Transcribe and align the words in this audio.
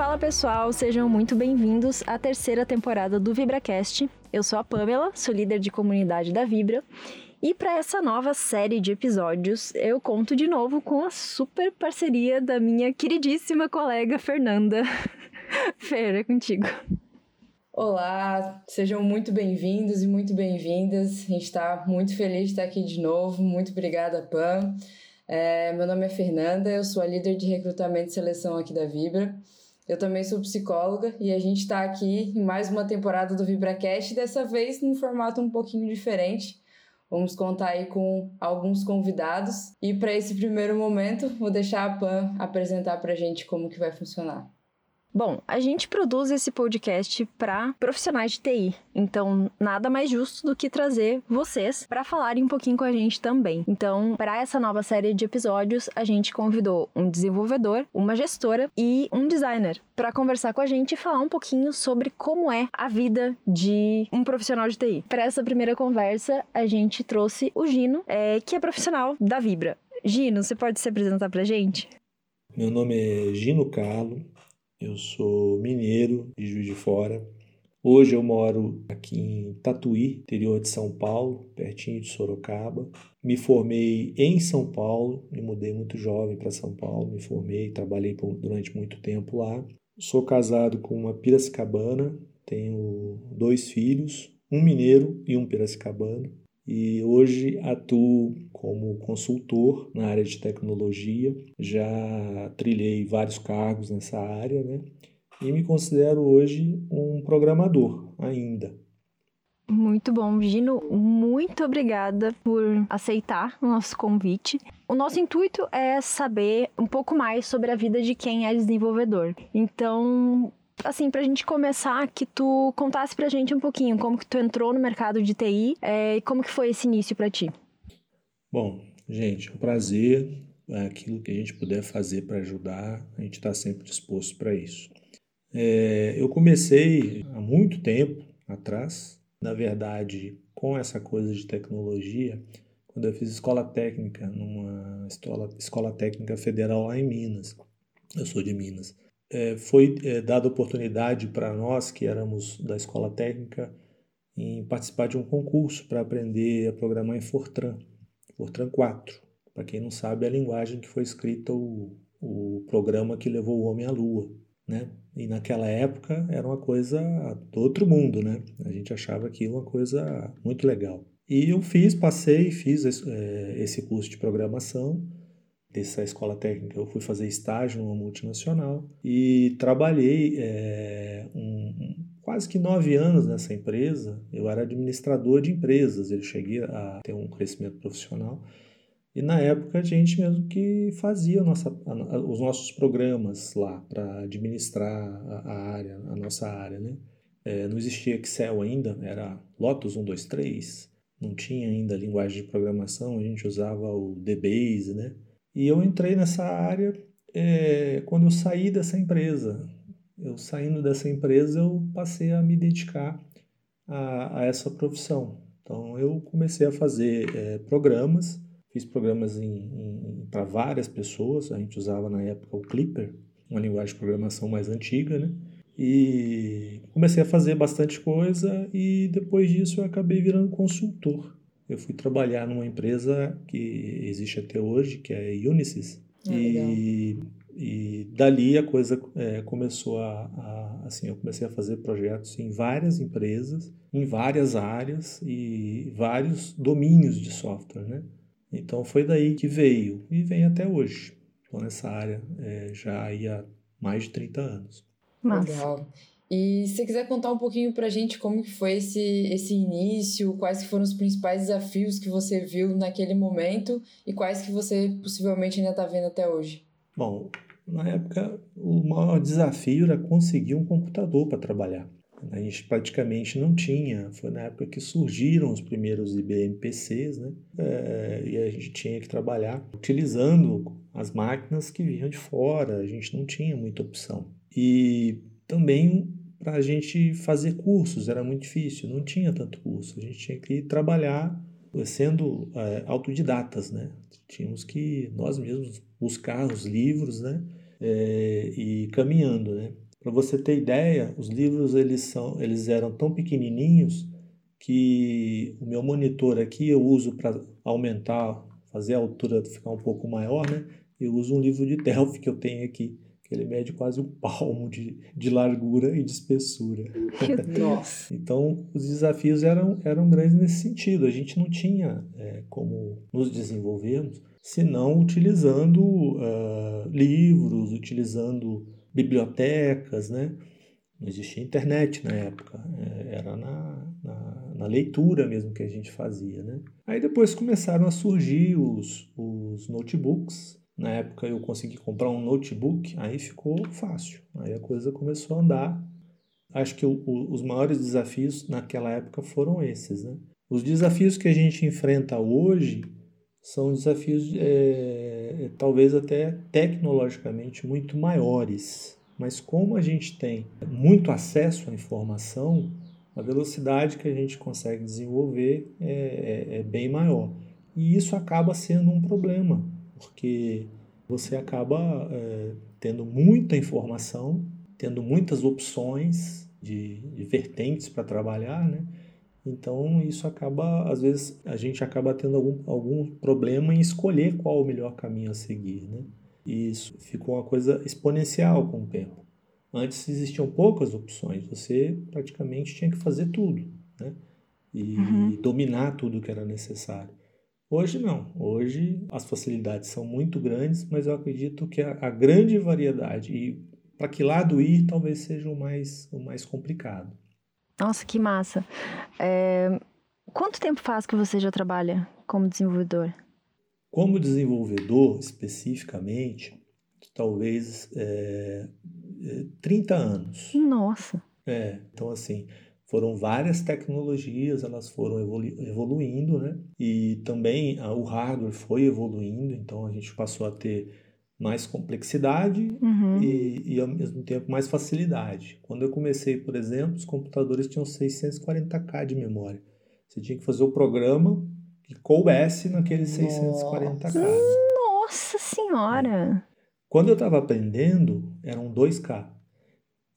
Fala 0.00 0.16
pessoal, 0.16 0.72
sejam 0.72 1.10
muito 1.10 1.36
bem-vindos 1.36 2.02
à 2.06 2.18
terceira 2.18 2.64
temporada 2.64 3.20
do 3.20 3.34
VibraCast. 3.34 4.08
Eu 4.32 4.42
sou 4.42 4.58
a 4.58 4.64
Pamela, 4.64 5.10
sou 5.14 5.34
líder 5.34 5.58
de 5.58 5.70
comunidade 5.70 6.32
da 6.32 6.46
Vibra. 6.46 6.82
E 7.42 7.52
para 7.52 7.76
essa 7.76 8.00
nova 8.00 8.32
série 8.32 8.80
de 8.80 8.92
episódios, 8.92 9.74
eu 9.74 10.00
conto 10.00 10.34
de 10.34 10.46
novo 10.46 10.80
com 10.80 11.04
a 11.04 11.10
super 11.10 11.70
parceria 11.72 12.40
da 12.40 12.58
minha 12.58 12.94
queridíssima 12.94 13.68
colega 13.68 14.18
Fernanda. 14.18 14.84
Fer, 15.76 16.14
é 16.14 16.24
contigo. 16.24 16.66
Olá, 17.70 18.64
sejam 18.66 19.02
muito 19.02 19.30
bem-vindos 19.30 20.02
e 20.02 20.08
muito 20.08 20.32
bem-vindas. 20.32 21.26
A 21.26 21.32
gente 21.32 21.44
está 21.44 21.84
muito 21.86 22.16
feliz 22.16 22.44
de 22.46 22.52
estar 22.52 22.62
aqui 22.62 22.82
de 22.82 23.02
novo. 23.02 23.42
Muito 23.42 23.72
obrigada, 23.72 24.22
Pam. 24.22 24.74
É, 25.28 25.74
meu 25.74 25.86
nome 25.86 26.06
é 26.06 26.08
Fernanda, 26.08 26.70
eu 26.70 26.84
sou 26.84 27.02
a 27.02 27.06
líder 27.06 27.36
de 27.36 27.46
recrutamento 27.46 28.08
e 28.08 28.14
seleção 28.14 28.56
aqui 28.56 28.72
da 28.72 28.86
Vibra. 28.86 29.38
Eu 29.90 29.98
também 29.98 30.22
sou 30.22 30.38
psicóloga 30.38 31.16
e 31.18 31.32
a 31.32 31.38
gente 31.40 31.62
está 31.62 31.82
aqui 31.82 32.32
em 32.36 32.44
mais 32.44 32.70
uma 32.70 32.86
temporada 32.86 33.34
do 33.34 33.44
VibraCast, 33.44 34.14
dessa 34.14 34.44
vez 34.44 34.80
num 34.80 34.94
formato 34.94 35.40
um 35.40 35.50
pouquinho 35.50 35.92
diferente. 35.92 36.62
Vamos 37.10 37.34
contar 37.34 37.70
aí 37.70 37.86
com 37.86 38.30
alguns 38.40 38.84
convidados 38.84 39.74
e 39.82 39.92
para 39.92 40.12
esse 40.12 40.36
primeiro 40.36 40.76
momento 40.76 41.28
vou 41.30 41.50
deixar 41.50 41.90
a 41.90 41.98
Pan 41.98 42.36
apresentar 42.38 42.98
para 42.98 43.14
a 43.14 43.16
gente 43.16 43.44
como 43.46 43.68
que 43.68 43.80
vai 43.80 43.90
funcionar. 43.90 44.48
Bom, 45.12 45.40
a 45.46 45.58
gente 45.58 45.88
produz 45.88 46.30
esse 46.30 46.52
podcast 46.52 47.26
para 47.36 47.74
profissionais 47.80 48.32
de 48.32 48.40
TI, 48.40 48.74
então 48.94 49.50
nada 49.58 49.90
mais 49.90 50.08
justo 50.08 50.46
do 50.46 50.54
que 50.54 50.70
trazer 50.70 51.20
vocês 51.28 51.84
para 51.88 52.04
falarem 52.04 52.44
um 52.44 52.48
pouquinho 52.48 52.76
com 52.76 52.84
a 52.84 52.92
gente 52.92 53.20
também. 53.20 53.64
Então, 53.66 54.14
para 54.16 54.40
essa 54.40 54.60
nova 54.60 54.84
série 54.84 55.12
de 55.12 55.24
episódios, 55.24 55.90
a 55.96 56.04
gente 56.04 56.32
convidou 56.32 56.88
um 56.94 57.10
desenvolvedor, 57.10 57.84
uma 57.92 58.14
gestora 58.14 58.70
e 58.78 59.08
um 59.12 59.26
designer 59.26 59.82
para 59.96 60.12
conversar 60.12 60.54
com 60.54 60.60
a 60.60 60.66
gente 60.66 60.92
e 60.92 60.96
falar 60.96 61.18
um 61.18 61.28
pouquinho 61.28 61.72
sobre 61.72 62.10
como 62.10 62.50
é 62.50 62.68
a 62.72 62.88
vida 62.88 63.36
de 63.44 64.06
um 64.12 64.22
profissional 64.22 64.68
de 64.68 64.78
TI. 64.78 65.04
Para 65.08 65.24
essa 65.24 65.42
primeira 65.42 65.74
conversa, 65.74 66.44
a 66.54 66.66
gente 66.66 67.02
trouxe 67.02 67.50
o 67.52 67.66
Gino, 67.66 68.04
é, 68.06 68.40
que 68.40 68.54
é 68.54 68.60
profissional 68.60 69.16
da 69.20 69.40
Vibra. 69.40 69.76
Gino, 70.04 70.44
você 70.44 70.54
pode 70.54 70.78
se 70.78 70.88
apresentar 70.88 71.28
para 71.28 71.42
a 71.42 71.44
gente? 71.44 71.88
Meu 72.56 72.70
nome 72.70 72.94
é 72.94 73.34
Gino 73.34 73.70
Carlo, 73.70 74.24
eu 74.80 74.96
sou 74.96 75.58
mineiro 75.58 76.32
de 76.38 76.46
Juiz 76.46 76.66
de 76.66 76.74
Fora. 76.74 77.22
Hoje 77.82 78.14
eu 78.14 78.22
moro 78.22 78.82
aqui 78.88 79.20
em 79.20 79.54
Tatuí, 79.62 80.16
interior 80.18 80.58
de 80.58 80.68
São 80.68 80.90
Paulo, 80.90 81.50
pertinho 81.54 82.00
de 82.00 82.08
Sorocaba. 82.08 82.88
Me 83.22 83.36
formei 83.36 84.14
em 84.16 84.40
São 84.40 84.66
Paulo, 84.72 85.28
me 85.30 85.42
mudei 85.42 85.74
muito 85.74 85.98
jovem 85.98 86.36
para 86.36 86.50
São 86.50 86.74
Paulo, 86.74 87.12
me 87.12 87.20
formei, 87.20 87.70
trabalhei 87.70 88.14
durante 88.14 88.74
muito 88.74 89.00
tempo 89.00 89.38
lá. 89.38 89.62
Sou 89.98 90.24
casado 90.24 90.78
com 90.78 90.94
uma 90.94 91.12
piracicabana, 91.12 92.18
tenho 92.46 93.18
dois 93.30 93.70
filhos, 93.70 94.34
um 94.50 94.62
mineiro 94.62 95.22
e 95.26 95.36
um 95.36 95.46
piracicabano 95.46 96.32
e 96.66 97.02
hoje 97.02 97.58
atuo 97.64 98.36
como 98.60 98.98
consultor 98.98 99.90
na 99.94 100.08
área 100.08 100.22
de 100.22 100.38
tecnologia. 100.38 101.34
Já 101.58 102.52
trilhei 102.56 103.04
vários 103.06 103.38
cargos 103.38 103.90
nessa 103.90 104.18
área, 104.18 104.62
né? 104.62 104.80
E 105.40 105.50
me 105.50 105.64
considero 105.64 106.20
hoje 106.20 106.86
um 106.90 107.22
programador 107.24 108.12
ainda. 108.18 108.74
Muito 109.66 110.12
bom, 110.12 110.42
Gino. 110.42 110.82
Muito 110.90 111.64
obrigada 111.64 112.34
por 112.44 112.84
aceitar 112.90 113.56
o 113.62 113.66
nosso 113.66 113.96
convite. 113.96 114.58
O 114.86 114.94
nosso 114.94 115.18
intuito 115.18 115.66
é 115.72 116.00
saber 116.00 116.68
um 116.76 116.86
pouco 116.86 117.14
mais 117.14 117.46
sobre 117.46 117.70
a 117.70 117.76
vida 117.76 118.02
de 118.02 118.14
quem 118.14 118.46
é 118.46 118.54
desenvolvedor. 118.54 119.34
Então, 119.54 120.52
assim, 120.84 121.10
pra 121.10 121.22
gente 121.22 121.46
começar, 121.46 122.08
que 122.08 122.26
tu 122.26 122.74
contasse 122.76 123.14
pra 123.14 123.28
gente 123.28 123.54
um 123.54 123.60
pouquinho 123.60 123.96
como 123.96 124.18
que 124.18 124.26
tu 124.26 124.36
entrou 124.36 124.72
no 124.74 124.80
mercado 124.80 125.22
de 125.22 125.32
TI 125.32 125.76
é, 125.80 126.16
e 126.16 126.20
como 126.20 126.42
que 126.42 126.50
foi 126.50 126.70
esse 126.70 126.86
início 126.86 127.14
para 127.14 127.30
ti. 127.30 127.50
Bom, 128.52 128.84
gente, 129.08 129.48
é 129.48 129.52
um 129.52 129.56
prazer. 129.56 130.46
Aquilo 130.86 131.20
que 131.20 131.32
a 131.32 131.34
gente 131.34 131.54
puder 131.54 131.82
fazer 131.82 132.22
para 132.22 132.38
ajudar, 132.38 133.04
a 133.18 133.22
gente 133.22 133.34
está 133.34 133.52
sempre 133.52 133.84
disposto 133.84 134.36
para 134.38 134.54
isso. 134.54 134.88
É, 135.52 136.14
eu 136.16 136.28
comecei 136.28 137.24
há 137.32 137.40
muito 137.40 137.82
tempo 137.82 138.24
atrás, 138.46 139.20
na 139.42 139.52
verdade, 139.52 140.38
com 140.54 140.78
essa 140.78 141.00
coisa 141.00 141.34
de 141.34 141.44
tecnologia, 141.44 142.40
quando 142.86 143.06
eu 143.06 143.12
fiz 143.12 143.30
escola 143.30 143.64
técnica 143.64 144.28
numa 144.28 145.08
escola, 145.08 145.48
escola 145.58 145.92
técnica 145.92 146.36
federal 146.36 146.86
lá 146.86 146.96
em 146.96 147.06
Minas. 147.06 147.56
Eu 148.16 148.26
sou 148.26 148.42
de 148.42 148.54
Minas 148.54 148.96
é, 149.30 149.56
foi 149.56 149.94
é, 150.02 150.20
dada 150.20 150.48
oportunidade 150.48 151.28
para 151.28 151.54
nós, 151.54 151.90
que 151.90 152.06
éramos 152.06 152.60
da 152.60 152.76
escola 152.76 153.08
técnica, 153.10 153.72
em 154.36 154.64
participar 154.64 155.06
de 155.06 155.16
um 155.16 155.22
concurso 155.22 155.86
para 155.86 156.00
aprender 156.00 156.68
a 156.68 156.72
programar 156.72 157.16
em 157.16 157.20
Fortran, 157.20 157.78
Fortran 158.40 158.70
4. 158.70 159.20
Para 159.52 159.64
quem 159.64 159.80
não 159.80 159.90
sabe, 159.90 160.24
é 160.24 160.28
a 160.28 160.32
linguagem 160.32 160.80
que 160.80 160.88
foi 160.88 161.02
escrita 161.02 161.52
o, 161.52 161.94
o 162.20 162.64
programa 162.68 163.18
que 163.18 163.28
levou 163.28 163.58
o 163.58 163.64
homem 163.64 163.84
à 163.84 163.90
Lua. 163.90 164.30
Né? 164.66 164.88
E 165.14 165.26
naquela 165.26 165.66
época 165.66 166.26
era 166.30 166.46
uma 166.46 166.56
coisa 166.56 167.00
do 167.52 167.60
outro 167.60 167.86
mundo, 167.86 168.22
né? 168.22 168.42
A 168.64 168.70
gente 168.70 168.92
achava 168.92 169.26
aquilo 169.26 169.56
uma 169.56 169.64
coisa 169.64 170.32
muito 170.44 170.66
legal. 170.66 171.04
E 171.28 171.50
eu 171.50 171.60
fiz, 171.60 171.94
passei, 171.94 172.50
fiz 172.50 172.84
é, 173.06 173.54
esse 173.58 173.82
curso 173.82 174.08
de 174.08 174.16
programação 174.16 175.06
dessa 175.70 176.02
escola 176.02 176.34
técnica, 176.34 176.78
eu 176.78 176.86
fui 176.86 177.00
fazer 177.00 177.28
estágio 177.28 177.80
numa 177.80 177.94
multinacional 177.94 178.88
e 179.04 179.56
trabalhei 179.58 180.36
é, 180.38 181.28
um, 181.34 181.99
quase 182.30 182.48
que 182.48 182.60
nove 182.60 182.94
anos 182.94 183.26
nessa 183.26 183.52
empresa. 183.52 184.22
Eu 184.32 184.48
era 184.48 184.62
administrador 184.62 185.40
de 185.40 185.50
empresas, 185.50 186.12
eu 186.12 186.22
cheguei 186.22 186.62
a 186.62 187.00
ter 187.02 187.12
um 187.12 187.26
crescimento 187.26 187.78
profissional. 187.78 188.40
E 189.12 189.20
na 189.20 189.40
época 189.40 189.80
a 189.80 189.82
gente 189.82 190.20
mesmo 190.20 190.46
que 190.46 190.92
fazia 191.00 191.42
nossa, 191.42 191.68
os 191.68 192.38
nossos 192.38 192.70
programas 192.70 193.52
lá 193.56 193.80
para 193.88 194.20
administrar 194.20 195.08
a, 195.26 195.38
a, 195.40 195.70
área, 195.72 195.96
a 195.96 196.14
nossa 196.14 196.48
área, 196.48 196.78
né? 196.78 196.96
É, 197.44 197.66
não 197.66 197.76
existia 197.76 198.14
Excel 198.14 198.62
ainda, 198.62 198.96
era 199.02 199.42
Lotus 199.58 199.94
123, 199.94 200.88
não 201.20 201.34
tinha 201.34 201.66
ainda 201.66 201.96
linguagem 201.96 202.42
de 202.42 202.48
programação, 202.48 203.18
a 203.18 203.22
gente 203.22 203.48
usava 203.48 203.92
o 203.92 204.14
DBase, 204.20 204.94
né? 204.94 205.16
E 205.52 205.66
eu 205.66 205.82
entrei 205.82 206.14
nessa 206.14 206.44
área 206.44 206.92
é, 207.34 208.02
quando 208.06 208.26
eu 208.26 208.30
saí 208.30 208.70
dessa 208.70 208.96
empresa. 208.96 209.68
Eu 210.22 210.36
saindo 210.36 210.82
dessa 210.82 211.08
empresa, 211.08 211.60
eu 211.60 211.82
passei 211.94 212.32
a 212.32 212.42
me 212.42 212.56
dedicar 212.56 213.22
a, 213.86 214.40
a 214.40 214.44
essa 214.44 214.70
profissão. 214.70 215.42
Então, 215.62 215.98
eu 215.98 216.20
comecei 216.20 216.66
a 216.66 216.72
fazer 216.72 217.34
é, 217.34 217.58
programas, 217.58 218.40
fiz 218.72 218.84
programas 218.84 219.38
para 220.30 220.44
várias 220.44 220.88
pessoas. 220.88 221.50
A 221.52 221.58
gente 221.58 221.78
usava 221.78 222.08
na 222.10 222.22
época 222.22 222.56
o 222.56 222.62
Clipper, 222.62 223.14
uma 223.48 223.60
linguagem 223.60 223.94
de 223.94 223.98
programação 223.98 224.48
mais 224.48 224.68
antiga, 224.68 225.18
né? 225.18 225.32
E 225.78 226.82
comecei 226.92 227.22
a 227.22 227.26
fazer 227.26 227.54
bastante 227.54 228.00
coisa 228.00 228.68
e 228.72 229.08
depois 229.12 229.50
disso 229.50 229.80
eu 229.80 229.84
acabei 229.84 230.20
virando 230.20 230.50
consultor 230.50 231.40
eu 231.70 231.78
fui 231.78 231.94
trabalhar 231.94 232.48
numa 232.48 232.66
empresa 232.66 233.38
que 233.46 234.02
existe 234.02 234.40
até 234.40 234.60
hoje, 234.60 234.98
que 234.98 235.12
é 235.12 235.30
a 235.30 235.50
Unisys. 235.50 236.02
Ah, 236.26 236.32
e, 236.32 237.20
e 237.56 238.08
dali 238.16 238.56
a 238.56 238.62
coisa 238.62 239.00
é, 239.14 239.42
começou 239.42 239.98
a, 240.00 240.24
a, 240.24 240.82
assim, 240.86 241.08
eu 241.08 241.16
comecei 241.16 241.46
a 241.46 241.50
fazer 241.50 241.78
projetos 241.78 242.38
em 242.38 242.50
várias 242.50 243.00
empresas, 243.00 243.72
em 243.92 244.04
várias 244.04 244.56
áreas 244.56 245.20
e 245.22 245.92
vários 245.96 246.52
domínios 246.52 247.16
de 247.18 247.32
software, 247.32 247.86
né? 247.86 248.02
Então 248.52 248.84
foi 248.84 249.04
daí 249.04 249.34
que 249.34 249.46
veio 249.46 250.06
e 250.10 250.22
vem 250.22 250.44
até 250.44 250.66
hoje. 250.66 251.16
Estou 251.42 251.60
nessa 251.60 251.88
área 251.88 252.22
é, 252.38 252.70
já 252.72 253.08
há 253.08 253.44
mais 253.80 254.04
de 254.04 254.10
30 254.10 254.40
anos. 254.40 254.84
Legal. 255.22 255.86
E 256.30 256.64
se 256.68 256.76
você 256.76 256.86
quiser 256.86 257.08
contar 257.08 257.32
um 257.32 257.38
pouquinho 257.38 257.72
pra 257.74 257.88
gente 257.88 258.16
como 258.18 258.42
que 258.42 258.52
foi 258.52 258.74
esse, 258.74 259.00
esse 259.00 259.52
início, 259.52 260.36
quais 260.36 260.62
foram 260.64 260.84
os 260.84 260.94
principais 260.94 261.42
desafios 261.42 261.98
que 261.98 262.08
você 262.08 262.44
viu 262.44 262.76
naquele 262.76 263.14
momento 263.14 263.82
e 264.06 264.12
quais 264.12 264.42
que 264.42 264.52
você 264.52 264.96
possivelmente 265.02 265.58
ainda 265.58 265.72
está 265.72 265.84
vendo 265.86 266.06
até 266.06 266.28
hoje. 266.28 266.64
Bom, 267.00 267.30
na 267.66 267.88
época 267.88 268.38
o 268.54 268.86
maior 268.86 269.18
desafio 269.18 269.86
era 269.86 269.96
conseguir 269.96 270.54
um 270.54 270.66
computador 270.66 271.26
para 271.28 271.38
trabalhar. 271.38 271.88
A 272.30 272.38
gente 272.38 272.64
praticamente 272.64 273.38
não 273.38 273.54
tinha, 273.54 274.10
foi 274.12 274.30
na 274.30 274.42
época 274.42 274.66
que 274.66 274.80
surgiram 274.82 275.50
os 275.50 275.62
primeiros 275.62 276.14
IBM 276.14 276.56
PCs, 276.56 277.16
né? 277.16 277.32
É, 277.56 278.22
e 278.26 278.36
a 278.36 278.50
gente 278.50 278.70
tinha 278.72 279.00
que 279.00 279.08
trabalhar 279.08 279.66
utilizando 279.74 280.78
as 280.92 281.10
máquinas 281.10 281.70
que 281.70 281.82
vinham 281.82 282.10
de 282.10 282.18
fora, 282.18 282.76
a 282.76 282.86
gente 282.86 283.16
não 283.16 283.24
tinha 283.24 283.56
muita 283.56 283.80
opção. 283.80 284.26
E 284.54 285.22
também 285.46 286.06
para 286.38 286.56
a 286.56 286.60
gente 286.60 287.14
fazer 287.14 287.54
cursos, 287.54 288.10
era 288.10 288.22
muito 288.22 288.42
difícil, 288.42 288.90
não 288.90 289.02
tinha 289.02 289.32
tanto 289.32 289.58
curso, 289.62 289.98
a 289.98 290.02
gente 290.02 290.18
tinha 290.18 290.38
que 290.38 290.60
trabalhar 290.60 291.42
sendo 291.86 292.50
é, 292.54 292.82
autodidatas, 292.86 293.70
né? 293.70 293.88
Tínhamos 294.30 294.64
que 294.64 295.12
nós 295.14 295.38
mesmos 295.38 295.82
buscar 296.00 296.50
os 296.50 296.64
livros, 296.64 297.20
né? 297.20 297.44
é, 297.80 298.52
e 298.56 298.88
caminhando, 298.88 299.54
né? 299.54 299.72
Para 300.00 300.12
você 300.12 300.38
ter 300.38 300.58
ideia, 300.58 301.14
os 301.16 301.28
livros 301.28 301.74
eles 301.74 302.02
são, 302.02 302.40
eles 302.40 302.68
eram 302.68 302.92
tão 302.92 303.12
pequenininhos 303.12 304.08
que 304.58 305.56
o 305.60 305.66
meu 305.66 305.82
monitor 305.82 306.38
aqui 306.38 306.68
eu 306.68 306.82
uso 306.82 307.16
para 307.16 307.42
aumentar, 307.64 308.44
fazer 308.70 308.94
a 308.94 308.98
altura 308.98 309.44
ficar 309.44 309.70
um 309.70 309.78
pouco 309.78 310.06
maior, 310.08 310.48
né? 310.50 310.66
Eu 310.98 311.14
uso 311.14 311.34
um 311.34 311.40
livro 311.40 311.66
de 311.66 311.76
Delphi 311.82 312.20
que 312.20 312.28
eu 312.28 312.36
tenho 312.36 312.64
aqui, 312.64 312.98
que 313.30 313.36
ele 313.36 313.44
mede 313.44 313.72
quase 313.72 314.00
um 314.00 314.10
palmo 314.20 314.68
de, 314.68 314.98
de 315.16 315.30
largura 315.30 315.96
e 315.96 316.02
de 316.02 316.10
espessura. 316.10 316.82
Nossa! 317.56 318.12
então, 318.12 318.68
os 318.74 318.88
desafios 318.88 319.44
eram, 319.44 319.78
eram 319.84 320.10
grandes 320.10 320.34
nesse 320.34 320.62
sentido. 320.62 321.06
A 321.06 321.10
gente 321.10 321.38
não 321.38 321.48
tinha 321.48 322.04
é, 322.16 322.42
como 322.50 322.98
nos 323.12 323.30
desenvolvermos 323.30 324.20
senão 324.42 324.98
utilizando 324.98 325.80
uh, 325.82 326.88
livros, 326.90 327.72
utilizando 327.72 328.66
bibliotecas, 328.92 330.10
né? 330.10 330.34
Não 330.98 331.08
existia 331.08 331.42
internet 331.42 332.04
na 332.04 332.12
época, 332.12 332.62
é, 332.78 333.16
era 333.16 333.36
na, 333.36 333.94
na, 334.02 334.54
na, 334.56 334.66
leitura 334.66 335.26
mesmo 335.26 335.52
que 335.52 335.62
a 335.62 335.68
gente 335.68 335.90
fazia, 335.90 336.42
né? 336.42 336.60
Aí 336.86 337.00
depois 337.00 337.34
começaram 337.34 337.86
a 337.86 337.90
surgir 337.90 338.56
os, 338.56 339.10
os 339.16 339.68
notebooks. 339.68 340.59
Na 340.80 340.88
época 340.88 341.26
eu 341.26 341.38
consegui 341.40 341.76
comprar 341.76 342.08
um 342.08 342.24
notebook, 342.24 342.94
aí 342.96 343.18
ficou 343.18 343.62
fácil. 343.66 344.22
Aí 344.38 344.54
a 344.54 344.58
coisa 344.58 344.90
começou 344.90 345.36
a 345.36 345.40
andar. 345.40 345.84
Acho 346.54 346.74
que 346.74 346.86
o, 346.86 347.02
o, 347.06 347.30
os 347.30 347.42
maiores 347.42 347.76
desafios 347.78 348.48
naquela 348.48 348.90
época 348.90 349.20
foram 349.20 349.62
esses, 349.62 350.02
né? 350.02 350.16
Os 350.48 350.62
desafios 350.62 351.18
que 351.18 351.28
a 351.28 351.34
gente 351.34 351.66
enfrenta 351.66 352.18
hoje 352.18 352.82
são 353.42 353.74
desafios 353.74 354.32
é, 354.34 355.50
talvez 355.58 355.94
até 355.94 356.38
tecnologicamente 356.50 357.66
muito 357.66 357.98
maiores. 357.98 358.98
Mas 359.18 359.38
como 359.38 359.76
a 359.76 359.82
gente 359.82 360.18
tem 360.18 360.46
muito 360.66 361.10
acesso 361.12 361.68
à 361.68 361.74
informação, 361.74 362.72
a 363.14 363.20
velocidade 363.20 363.98
que 363.98 364.08
a 364.08 364.14
gente 364.14 364.38
consegue 364.38 364.82
desenvolver 364.82 365.76
é, 365.78 365.92
é, 365.92 366.58
é 366.60 366.62
bem 366.62 366.88
maior. 366.88 367.30
E 367.76 367.94
isso 367.94 368.16
acaba 368.16 368.54
sendo 368.54 368.90
um 368.90 369.02
problema, 369.02 369.62
porque 370.00 370.66
você 371.06 371.36
acaba 371.36 372.08
é, 372.10 372.52
tendo 372.78 373.04
muita 373.04 373.56
informação, 373.56 374.44
tendo 374.78 375.02
muitas 375.02 375.44
opções 375.44 376.48
de, 376.62 377.00
de 377.00 377.24
vertentes 377.24 377.88
para 377.88 378.02
trabalhar, 378.02 378.66
né? 378.68 378.84
Então 379.44 380.02
isso 380.02 380.26
acaba, 380.26 380.90
às 380.90 381.00
vezes, 381.00 381.40
a 381.44 381.56
gente 381.56 381.82
acaba 381.82 382.14
tendo 382.14 382.36
algum, 382.36 382.62
algum 382.70 383.06
problema 383.16 383.74
em 383.74 383.80
escolher 383.80 384.36
qual 384.36 384.62
o 384.62 384.64
melhor 384.64 384.94
caminho 384.94 385.30
a 385.30 385.34
seguir, 385.34 385.88
né? 385.88 386.04
E 386.44 386.70
isso 386.70 386.96
ficou 386.98 387.34
uma 387.34 387.44
coisa 387.44 387.82
exponencial 387.84 388.68
com 388.68 388.82
o 388.82 388.86
tempo. 388.86 389.24
Antes 389.72 390.08
existiam 390.08 390.50
poucas 390.50 390.94
opções, 390.94 391.46
você 391.46 391.96
praticamente 392.10 392.74
tinha 392.74 392.90
que 392.90 392.96
fazer 392.96 393.26
tudo, 393.26 393.62
né? 394.00 394.14
E 394.72 394.96
uhum. 394.96 395.40
dominar 395.40 395.96
tudo 395.96 396.20
que 396.20 396.30
era 396.30 396.44
necessário. 396.44 397.10
Hoje 397.72 398.00
não. 398.00 398.32
Hoje 398.36 399.06
as 399.12 399.24
facilidades 399.24 399.90
são 399.90 400.04
muito 400.04 400.40
grandes, 400.40 400.84
mas 400.90 401.06
eu 401.06 401.14
acredito 401.14 401.68
que 401.68 401.80
a, 401.80 401.92
a 402.00 402.10
grande 402.10 402.58
variedade 402.58 403.32
e 403.32 403.64
para 403.96 404.08
que 404.08 404.24
lado 404.24 404.60
ir 404.60 404.86
talvez 404.86 405.20
seja 405.20 405.48
o 405.48 405.54
mais, 405.54 406.08
o 406.10 406.18
mais 406.18 406.44
complicado. 406.44 407.16
Nossa, 407.78 408.04
que 408.04 408.18
massa. 408.18 408.64
É... 409.20 409.78
Quanto 410.32 410.60
tempo 410.60 410.80
faz 410.80 411.06
que 411.06 411.14
você 411.14 411.38
já 411.38 411.52
trabalha 411.52 412.08
como 412.26 412.48
desenvolvedor? 412.48 413.14
Como 413.90 414.18
desenvolvedor, 414.18 415.20
especificamente, 415.20 416.60
talvez 417.14 417.88
é, 417.96 418.68
30 419.60 419.94
é, 419.94 419.96
anos. 419.96 420.54
Nossa! 420.54 421.22
É, 421.46 421.80
então 421.92 422.10
assim, 422.10 422.48
foram 422.90 423.14
várias 423.14 423.60
tecnologias, 423.60 424.64
elas 424.64 424.88
foram 424.88 425.20
evolu 425.20 425.46
evoluindo, 425.46 426.38
né? 426.40 426.58
E 426.76 427.22
também 427.24 427.78
a, 427.78 427.92
o 427.92 428.02
hardware 428.02 428.52
foi 428.52 428.82
evoluindo, 428.82 429.54
então 429.54 429.86
a 429.86 429.92
gente 429.92 430.12
passou 430.16 430.44
a 430.48 430.50
ter 430.50 430.92
mais 431.38 431.66
complexidade 431.66 432.76
uhum. 432.82 433.22
e, 433.22 433.76
e, 433.76 433.80
ao 433.80 433.86
mesmo 433.86 434.24
tempo 434.24 434.50
mais 434.50 434.66
facilidade. 434.68 435.58
Quando 435.62 435.82
eu 435.82 435.90
comecei, 435.90 436.36
por 436.36 436.56
exemplo, 436.56 436.96
os 436.96 437.04
computadores 437.04 437.68
tinham 437.68 437.84
640k 437.84 439.06
de 439.06 439.14
memória. 439.14 439.62
Você 440.08 440.20
tinha 440.20 440.36
que 440.36 440.44
fazer 440.44 440.64
o 440.64 440.72
programa 440.72 441.42
que 441.84 441.94
coubesse 441.94 442.68
naqueles 442.68 443.16
640k. 443.16 444.20
Nossa 444.74 445.38
senhora! 445.38 446.44
Quando 446.88 447.08
eu 447.08 447.14
estava 447.14 447.38
aprendendo, 447.38 448.34
eram 448.42 448.74
2k. 448.74 449.39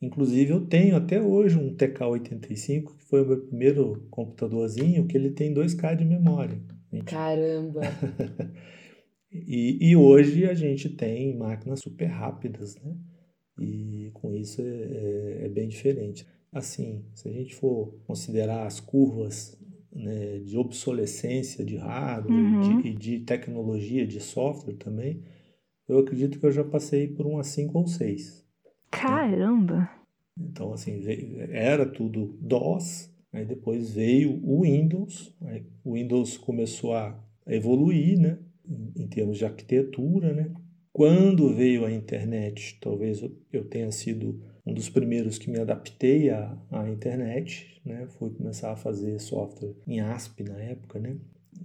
Inclusive 0.03 0.51
eu 0.51 0.65
tenho 0.65 0.97
até 0.97 1.21
hoje 1.21 1.57
um 1.57 1.73
TK85, 1.73 2.97
que 2.97 3.03
foi 3.05 3.23
o 3.23 3.25
meu 3.25 3.41
primeiro 3.45 4.05
computadorzinho, 4.11 5.07
que 5.07 5.15
ele 5.15 5.31
tem 5.31 5.53
2k 5.53 5.95
de 5.95 6.03
memória. 6.03 6.61
Caramba! 7.05 7.81
E, 9.35 9.89
e 9.89 9.95
hoje 9.95 10.45
a 10.45 10.53
gente 10.53 10.88
tem 10.88 11.35
máquinas 11.35 11.79
super 11.79 12.05
rápidas, 12.05 12.75
né? 12.75 12.95
E 13.59 14.11
com 14.13 14.31
isso 14.31 14.61
é, 14.61 14.65
é, 14.65 15.45
é 15.45 15.50
bem 15.50 15.67
diferente. 15.67 16.23
Assim, 16.51 17.03
se 17.15 17.27
a 17.27 17.31
gente 17.31 17.56
for 17.56 17.99
considerar 18.06 18.67
as 18.67 18.79
curvas 18.79 19.59
né, 19.91 20.38
de 20.38 20.56
obsolescência 20.56 21.65
de 21.65 21.77
hardware 21.77 22.31
uhum. 22.31 22.81
de, 22.81 22.89
e 22.89 22.94
de 22.94 23.19
tecnologia, 23.21 24.06
de 24.06 24.19
software 24.19 24.75
também, 24.75 25.23
eu 25.88 25.97
acredito 25.97 26.39
que 26.39 26.45
eu 26.45 26.51
já 26.51 26.63
passei 26.63 27.07
por 27.07 27.25
umas 27.25 27.47
5 27.47 27.75
ou 27.75 27.88
6. 27.88 28.43
Caramba! 29.00 29.75
Né? 29.78 29.90
Então, 30.40 30.74
assim, 30.74 31.04
era 31.51 31.86
tudo 31.86 32.38
DOS, 32.42 33.13
aí 33.31 33.45
depois 33.45 33.92
veio 33.92 34.40
o 34.44 34.62
Windows, 34.62 35.36
aí 35.42 35.63
o 35.84 35.94
Windows 35.94 36.38
começou 36.38 36.95
a 36.95 37.18
evoluir, 37.45 38.19
né? 38.19 38.40
em 38.95 39.07
termos 39.07 39.38
de 39.38 39.45
arquitetura, 39.45 40.33
né? 40.33 40.52
Quando 40.92 41.54
veio 41.54 41.85
a 41.85 41.92
internet, 41.92 42.78
talvez 42.80 43.23
eu 43.52 43.66
tenha 43.66 43.92
sido 43.92 44.40
um 44.66 44.73
dos 44.73 44.90
primeiros 44.90 45.38
que 45.38 45.50
me 45.50 45.59
adaptei 45.59 46.30
à, 46.30 46.56
à 46.71 46.90
internet, 46.90 47.81
né? 47.83 48.07
Fui 48.19 48.30
começar 48.30 48.71
a 48.71 48.76
fazer 48.76 49.19
software 49.19 49.73
em 49.88 50.00
ASP 50.00 50.44
na 50.44 50.56
época, 50.56 51.00
né? 51.00 51.18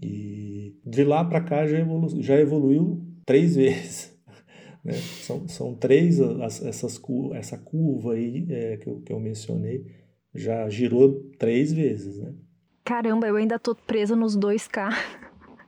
E 0.02 0.74
de 0.84 1.04
lá 1.04 1.24
para 1.24 1.42
cá 1.42 1.66
já, 1.66 1.78
evolu 1.78 2.22
já 2.22 2.40
evoluiu 2.40 3.02
três 3.24 3.54
vezes. 3.56 4.17
Né? 4.88 4.94
São, 4.94 5.46
são 5.46 5.74
três 5.74 6.18
as, 6.18 6.64
essas 6.64 6.98
essa 7.34 7.58
curva 7.58 8.14
aí 8.14 8.46
é, 8.48 8.76
que, 8.78 8.88
eu, 8.88 9.00
que 9.00 9.12
eu 9.12 9.20
mencionei 9.20 9.84
já 10.34 10.66
girou 10.70 11.30
três 11.38 11.72
vezes, 11.72 12.18
né? 12.18 12.32
Caramba, 12.84 13.26
eu 13.26 13.36
ainda 13.36 13.58
tô 13.58 13.74
presa 13.74 14.16
nos 14.16 14.36
2K. 14.36 14.88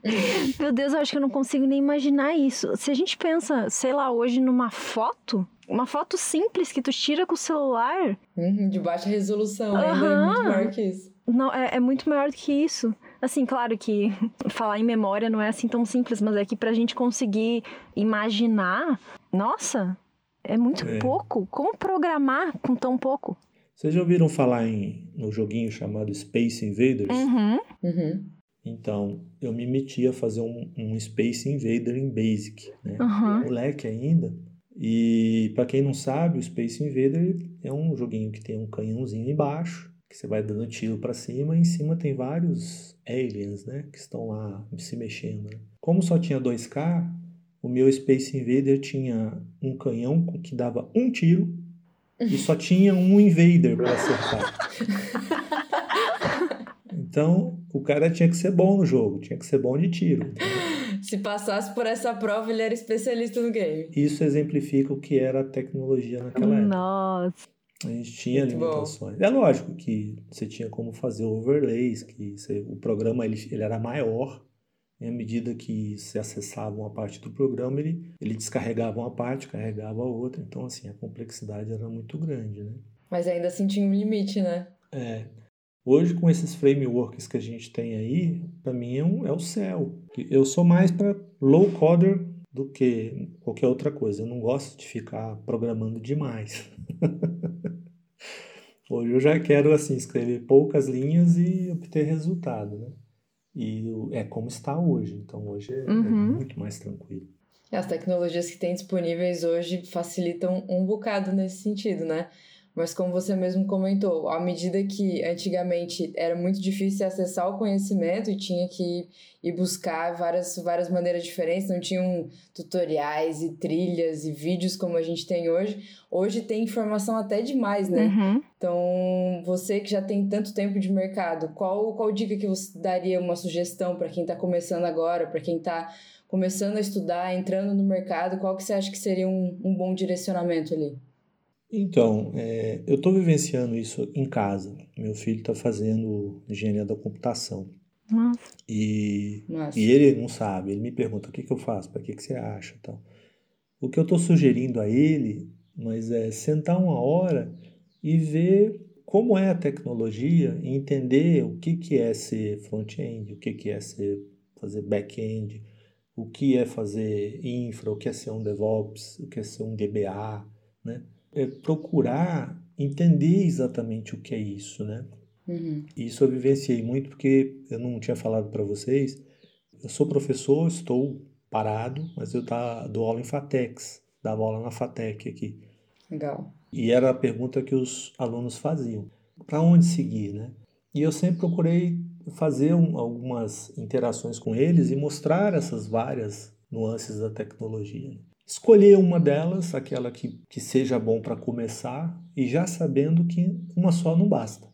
Meu 0.59 0.71
Deus, 0.71 0.93
eu 0.93 0.99
acho 0.99 1.11
que 1.11 1.17
eu 1.17 1.21
não 1.21 1.29
consigo 1.29 1.67
nem 1.67 1.77
imaginar 1.77 2.35
isso. 2.35 2.75
Se 2.75 2.89
a 2.89 2.93
gente 2.95 3.15
pensa, 3.15 3.69
sei 3.69 3.93
lá, 3.93 4.11
hoje 4.11 4.41
numa 4.41 4.71
foto, 4.71 5.47
uma 5.69 5.85
foto 5.85 6.17
simples 6.17 6.71
que 6.71 6.81
tu 6.81 6.91
tira 6.91 7.27
com 7.27 7.35
o 7.35 7.37
celular. 7.37 8.17
Uhum, 8.35 8.69
de 8.69 8.79
baixa 8.79 9.07
resolução, 9.07 9.73
uhum. 9.73 9.79
ainda 9.79 10.05
é 10.07 10.25
muito 10.25 10.43
maior 10.43 10.71
que 10.71 10.81
isso. 10.81 11.13
Não, 11.27 11.53
é, 11.53 11.69
é, 11.75 11.79
muito 11.79 12.09
maior 12.09 12.29
do 12.29 12.35
que 12.35 12.51
isso. 12.51 12.95
Assim, 13.21 13.45
claro 13.45 13.77
que 13.77 14.09
falar 14.49 14.79
em 14.79 14.83
memória 14.83 15.29
não 15.29 15.41
é 15.41 15.49
assim 15.49 15.67
tão 15.67 15.85
simples, 15.85 16.21
mas 16.21 16.35
é 16.35 16.45
que 16.45 16.55
pra 16.55 16.73
gente 16.73 16.95
conseguir 16.95 17.63
imaginar, 17.95 18.99
nossa, 19.31 19.95
é 20.43 20.57
muito 20.57 20.87
é. 20.87 20.97
pouco. 20.97 21.47
Como 21.47 21.77
programar 21.77 22.57
com 22.59 22.75
tão 22.75 22.97
pouco? 22.97 23.37
Vocês 23.75 23.93
já 23.93 24.01
ouviram 24.01 24.27
falar 24.27 24.67
em 24.67 25.11
no 25.15 25.31
joguinho 25.31 25.71
chamado 25.71 26.13
Space 26.13 26.65
Invaders? 26.65 27.09
Uhum. 27.09 27.59
Uhum. 27.83 28.25
Então, 28.63 29.25
eu 29.41 29.51
me 29.51 29.65
meti 29.65 30.05
a 30.07 30.13
fazer 30.13 30.41
um, 30.41 30.71
um 30.77 30.99
Space 30.99 31.49
Invader 31.49 31.97
em 31.97 32.09
Basic, 32.09 32.71
né? 32.83 32.97
Uhum. 32.99 33.43
Moleque 33.45 33.87
ainda. 33.87 34.31
E 34.75 35.51
para 35.55 35.65
quem 35.65 35.81
não 35.81 35.93
sabe, 35.93 36.37
o 36.37 36.43
Space 36.43 36.83
Invader 36.83 37.37
é 37.63 37.73
um 37.73 37.95
joguinho 37.95 38.31
que 38.31 38.41
tem 38.41 38.59
um 38.59 38.67
canhãozinho 38.67 39.29
embaixo, 39.29 39.90
que 40.11 40.17
você 40.17 40.27
vai 40.27 40.43
dando 40.43 40.67
tiro 40.67 40.97
para 40.97 41.13
cima, 41.13 41.55
e 41.55 41.61
em 41.61 41.63
cima 41.63 41.95
tem 41.95 42.13
vários 42.13 42.97
aliens, 43.07 43.65
né, 43.65 43.85
que 43.89 43.97
estão 43.97 44.27
lá 44.27 44.67
se 44.77 44.97
mexendo. 44.97 45.49
Né? 45.49 45.57
Como 45.79 46.03
só 46.03 46.19
tinha 46.19 46.39
2K, 46.39 47.09
o 47.63 47.69
meu 47.69 47.89
Space 47.89 48.35
Invader 48.35 48.81
tinha 48.81 49.41
um 49.61 49.77
canhão 49.77 50.25
que 50.43 50.53
dava 50.53 50.89
um 50.93 51.09
tiro 51.09 51.57
e 52.19 52.37
só 52.37 52.55
tinha 52.57 52.93
um 52.93 53.21
invader 53.21 53.77
para 53.77 53.93
acertar. 53.93 54.53
Então, 56.93 57.59
o 57.73 57.79
cara 57.79 58.09
tinha 58.09 58.27
que 58.27 58.35
ser 58.35 58.51
bom 58.51 58.77
no 58.77 58.85
jogo, 58.85 59.19
tinha 59.19 59.39
que 59.39 59.45
ser 59.45 59.59
bom 59.59 59.77
de 59.77 59.89
tiro. 59.89 60.33
Se 61.01 61.17
passasse 61.19 61.73
por 61.73 61.85
essa 61.85 62.13
prova, 62.13 62.51
ele 62.51 62.61
era 62.61 62.73
especialista 62.73 63.41
no 63.41 63.49
game. 63.49 63.89
Isso 63.95 64.23
exemplifica 64.25 64.91
o 64.91 64.99
que 64.99 65.17
era 65.17 65.39
a 65.39 65.43
tecnologia 65.43 66.21
naquela 66.21 66.55
época. 66.55 66.67
Nossa. 66.67 67.60
A 67.87 67.89
gente 67.89 68.11
tinha 68.11 68.45
Muito 68.45 68.57
limitações. 68.57 69.17
Bom. 69.17 69.25
É 69.25 69.29
lógico 69.29 69.75
que 69.75 70.15
você 70.29 70.45
tinha 70.45 70.69
como 70.69 70.93
fazer 70.93 71.23
overlays, 71.25 72.03
que 72.03 72.37
você, 72.37 72.63
o 72.67 72.75
programa 72.75 73.25
ele, 73.25 73.39
ele 73.51 73.63
era 73.63 73.79
maior, 73.79 74.45
E 74.99 75.07
à 75.07 75.11
medida 75.11 75.55
que 75.55 75.97
se 75.97 76.19
acessava 76.19 76.75
uma 76.75 76.91
parte 76.91 77.19
do 77.19 77.31
programa, 77.31 77.79
ele, 77.79 78.13
ele 78.21 78.35
descarregava 78.35 78.99
uma 78.99 79.09
parte, 79.11 79.47
carregava 79.47 80.01
a 80.01 80.05
outra. 80.05 80.41
Então, 80.41 80.65
assim, 80.65 80.87
a 80.87 80.93
complexidade 80.93 81.73
era 81.73 81.89
muito 81.89 82.17
grande, 82.19 82.63
né? 82.63 82.73
Mas 83.09 83.27
ainda 83.27 83.47
assim 83.47 83.65
tinha 83.65 83.85
um 83.85 83.93
limite, 83.93 84.41
né? 84.41 84.67
É. 84.91 85.25
Hoje, 85.83 86.13
com 86.13 86.29
esses 86.29 86.53
frameworks 86.53 87.27
que 87.27 87.37
a 87.37 87.41
gente 87.41 87.71
tem 87.71 87.95
aí, 87.95 88.41
para 88.61 88.71
mim 88.71 88.95
é, 88.95 89.03
um, 89.03 89.25
é 89.25 89.31
o 89.31 89.39
céu. 89.39 89.99
Eu 90.29 90.45
sou 90.45 90.63
mais 90.63 90.91
para 90.91 91.19
low 91.41 91.71
coder 91.71 92.30
do 92.51 92.69
que 92.69 93.29
qualquer 93.39 93.67
outra 93.67 93.91
coisa. 93.91 94.23
Eu 94.23 94.27
não 94.27 94.39
gosto 94.39 94.77
de 94.77 94.87
ficar 94.87 95.35
programando 95.45 95.99
demais. 95.99 96.69
Hoje 98.89 99.13
eu 99.13 99.19
já 99.21 99.39
quero 99.39 99.71
assim 99.71 99.95
escrever 99.95 100.41
poucas 100.41 100.89
linhas 100.89 101.37
e 101.37 101.69
obter 101.71 102.03
resultado, 102.03 102.77
né? 102.77 102.87
E 103.55 103.85
é 104.11 104.23
como 104.25 104.49
está 104.49 104.77
hoje. 104.77 105.15
Então 105.15 105.47
hoje 105.47 105.73
é, 105.73 105.79
é 105.79 105.89
uhum. 105.89 105.99
é 105.99 106.35
muito 106.35 106.59
mais 106.59 106.77
tranquilo. 106.77 107.25
As 107.71 107.85
tecnologias 107.85 108.51
que 108.51 108.57
tem 108.57 108.73
disponíveis 108.73 109.45
hoje 109.45 109.85
facilitam 109.85 110.65
um 110.67 110.85
bocado 110.85 111.31
nesse 111.31 111.63
sentido, 111.63 112.03
né? 112.03 112.29
Mas 112.73 112.93
como 112.93 113.11
você 113.11 113.35
mesmo 113.35 113.65
comentou, 113.65 114.29
à 114.29 114.39
medida 114.39 114.81
que 114.83 115.23
antigamente 115.25 116.13
era 116.15 116.35
muito 116.35 116.61
difícil 116.61 117.05
acessar 117.05 117.49
o 117.49 117.57
conhecimento 117.57 118.31
e 118.31 118.37
tinha 118.37 118.67
que 118.69 119.09
ir 119.43 119.51
buscar 119.51 120.15
várias, 120.15 120.55
várias 120.57 120.89
maneiras 120.89 121.23
diferentes, 121.23 121.67
não 121.67 121.81
tinham 121.81 122.29
tutoriais 122.53 123.41
e 123.41 123.53
trilhas 123.53 124.23
e 124.23 124.31
vídeos 124.31 124.77
como 124.77 124.95
a 124.95 125.01
gente 125.01 125.27
tem 125.27 125.49
hoje. 125.49 125.83
Hoje 126.09 126.41
tem 126.41 126.63
informação 126.63 127.17
até 127.17 127.41
demais, 127.41 127.89
né? 127.89 128.05
Uhum. 128.05 128.43
Então, 128.57 129.43
você 129.45 129.79
que 129.81 129.89
já 129.89 130.01
tem 130.01 130.27
tanto 130.29 130.53
tempo 130.53 130.79
de 130.79 130.91
mercado, 130.91 131.49
qual, 131.53 131.93
qual 131.95 132.11
dica 132.11 132.37
que 132.37 132.47
você 132.47 132.77
daria 132.79 133.19
uma 133.19 133.35
sugestão 133.35 133.97
para 133.97 134.07
quem 134.07 134.23
está 134.23 134.35
começando 134.35 134.85
agora, 134.85 135.27
para 135.27 135.41
quem 135.41 135.57
está 135.57 135.93
começando 136.27 136.77
a 136.77 136.79
estudar, 136.79 137.35
entrando 137.35 137.73
no 137.73 137.83
mercado, 137.83 138.39
qual 138.39 138.55
que 138.55 138.63
você 138.63 138.71
acha 138.71 138.89
que 138.89 138.97
seria 138.97 139.27
um, 139.27 139.59
um 139.61 139.75
bom 139.75 139.93
direcionamento 139.93 140.73
ali? 140.73 140.97
Então, 141.71 142.33
é, 142.35 142.81
eu 142.85 142.95
estou 142.95 143.13
vivenciando 143.13 143.75
isso 143.77 144.09
em 144.13 144.25
casa. 144.25 144.75
Meu 144.97 145.15
filho 145.15 145.39
está 145.39 145.55
fazendo 145.55 146.43
engenharia 146.49 146.85
da 146.85 146.95
computação. 146.95 147.69
Nossa. 148.09 148.41
E, 148.67 149.45
Nossa. 149.47 149.79
e 149.79 149.89
ele 149.89 150.19
não 150.19 150.27
sabe. 150.27 150.71
Ele 150.71 150.81
me 150.81 150.91
pergunta 150.91 151.29
o 151.29 151.31
que, 151.31 151.43
que 151.43 151.53
eu 151.53 151.57
faço, 151.57 151.89
para 151.89 152.01
que, 152.01 152.13
que 152.13 152.21
você 152.21 152.35
acha 152.35 152.75
tal. 152.81 153.01
O 153.79 153.89
que 153.89 153.97
eu 153.97 154.03
estou 154.03 154.19
sugerindo 154.19 154.81
a 154.81 154.89
ele, 154.89 155.49
mas 155.75 156.11
é 156.11 156.29
sentar 156.29 156.77
uma 156.77 156.99
hora 156.99 157.53
e 158.03 158.17
ver 158.17 158.79
como 159.05 159.37
é 159.37 159.49
a 159.49 159.55
tecnologia 159.55 160.59
e 160.61 160.69
entender 160.69 161.43
o 161.43 161.57
que, 161.57 161.77
que 161.77 161.97
é 161.97 162.13
ser 162.13 162.59
front-end, 162.59 163.33
o 163.33 163.37
que, 163.37 163.53
que 163.53 163.69
é 163.69 163.79
ser 163.79 164.21
fazer 164.59 164.81
back-end, 164.81 165.63
o 166.15 166.27
que 166.27 166.57
é 166.57 166.65
fazer 166.65 167.39
infra, 167.43 167.91
o 167.91 167.95
que 167.95 168.09
é 168.09 168.13
ser 168.13 168.31
um 168.31 168.43
DevOps, 168.43 169.19
o 169.19 169.27
que 169.27 169.39
é 169.39 169.43
ser 169.43 169.63
um 169.63 169.75
DBA, 169.75 170.45
né? 170.83 171.03
É 171.33 171.45
procurar 171.45 172.61
entender 172.77 173.45
exatamente 173.45 174.15
o 174.15 174.21
que 174.21 174.33
é 174.33 174.39
isso, 174.39 174.83
né? 174.83 175.05
Uhum. 175.47 175.85
Isso 175.95 176.23
eu 176.23 176.29
vivenciei 176.29 176.81
muito 176.81 177.09
porque 177.09 177.63
eu 177.69 177.79
não 177.79 177.99
tinha 177.99 178.15
falado 178.15 178.49
para 178.49 178.63
vocês. 178.63 179.21
Eu 179.81 179.89
sou 179.89 180.07
professor, 180.07 180.67
estou 180.67 181.21
parado, 181.49 182.09
mas 182.15 182.33
eu 182.33 182.45
tá, 182.45 182.87
dou 182.87 183.05
aula 183.05 183.19
em 183.19 183.25
Fatex, 183.25 184.01
dava 184.23 184.41
aula 184.41 184.61
na 184.61 184.71
Fatec 184.71 185.27
aqui. 185.27 185.59
Legal. 186.09 186.53
E 186.71 186.91
era 186.91 187.09
a 187.09 187.13
pergunta 187.13 187.61
que 187.61 187.75
os 187.75 188.13
alunos 188.17 188.57
faziam: 188.57 189.09
para 189.45 189.61
onde 189.61 189.85
seguir, 189.85 190.33
né? 190.33 190.51
E 190.93 191.01
eu 191.01 191.11
sempre 191.11 191.39
procurei 191.39 191.99
fazer 192.31 192.73
um, 192.73 192.97
algumas 192.97 193.75
interações 193.77 194.37
com 194.37 194.55
eles 194.55 194.91
e 194.91 194.95
mostrar 194.95 195.53
essas 195.53 195.87
várias 195.87 196.53
nuances 196.69 197.19
da 197.19 197.29
tecnologia. 197.29 198.17
Escolher 198.45 198.97
uma 198.97 199.19
delas, 199.19 199.73
aquela 199.73 200.11
que, 200.11 200.41
que 200.49 200.59
seja 200.59 200.99
bom 200.99 201.21
para 201.21 201.35
começar, 201.35 202.21
e 202.35 202.47
já 202.47 202.67
sabendo 202.67 203.25
que 203.25 203.57
uma 203.75 203.91
só 203.91 204.15
não 204.15 204.27
basta. 204.27 204.67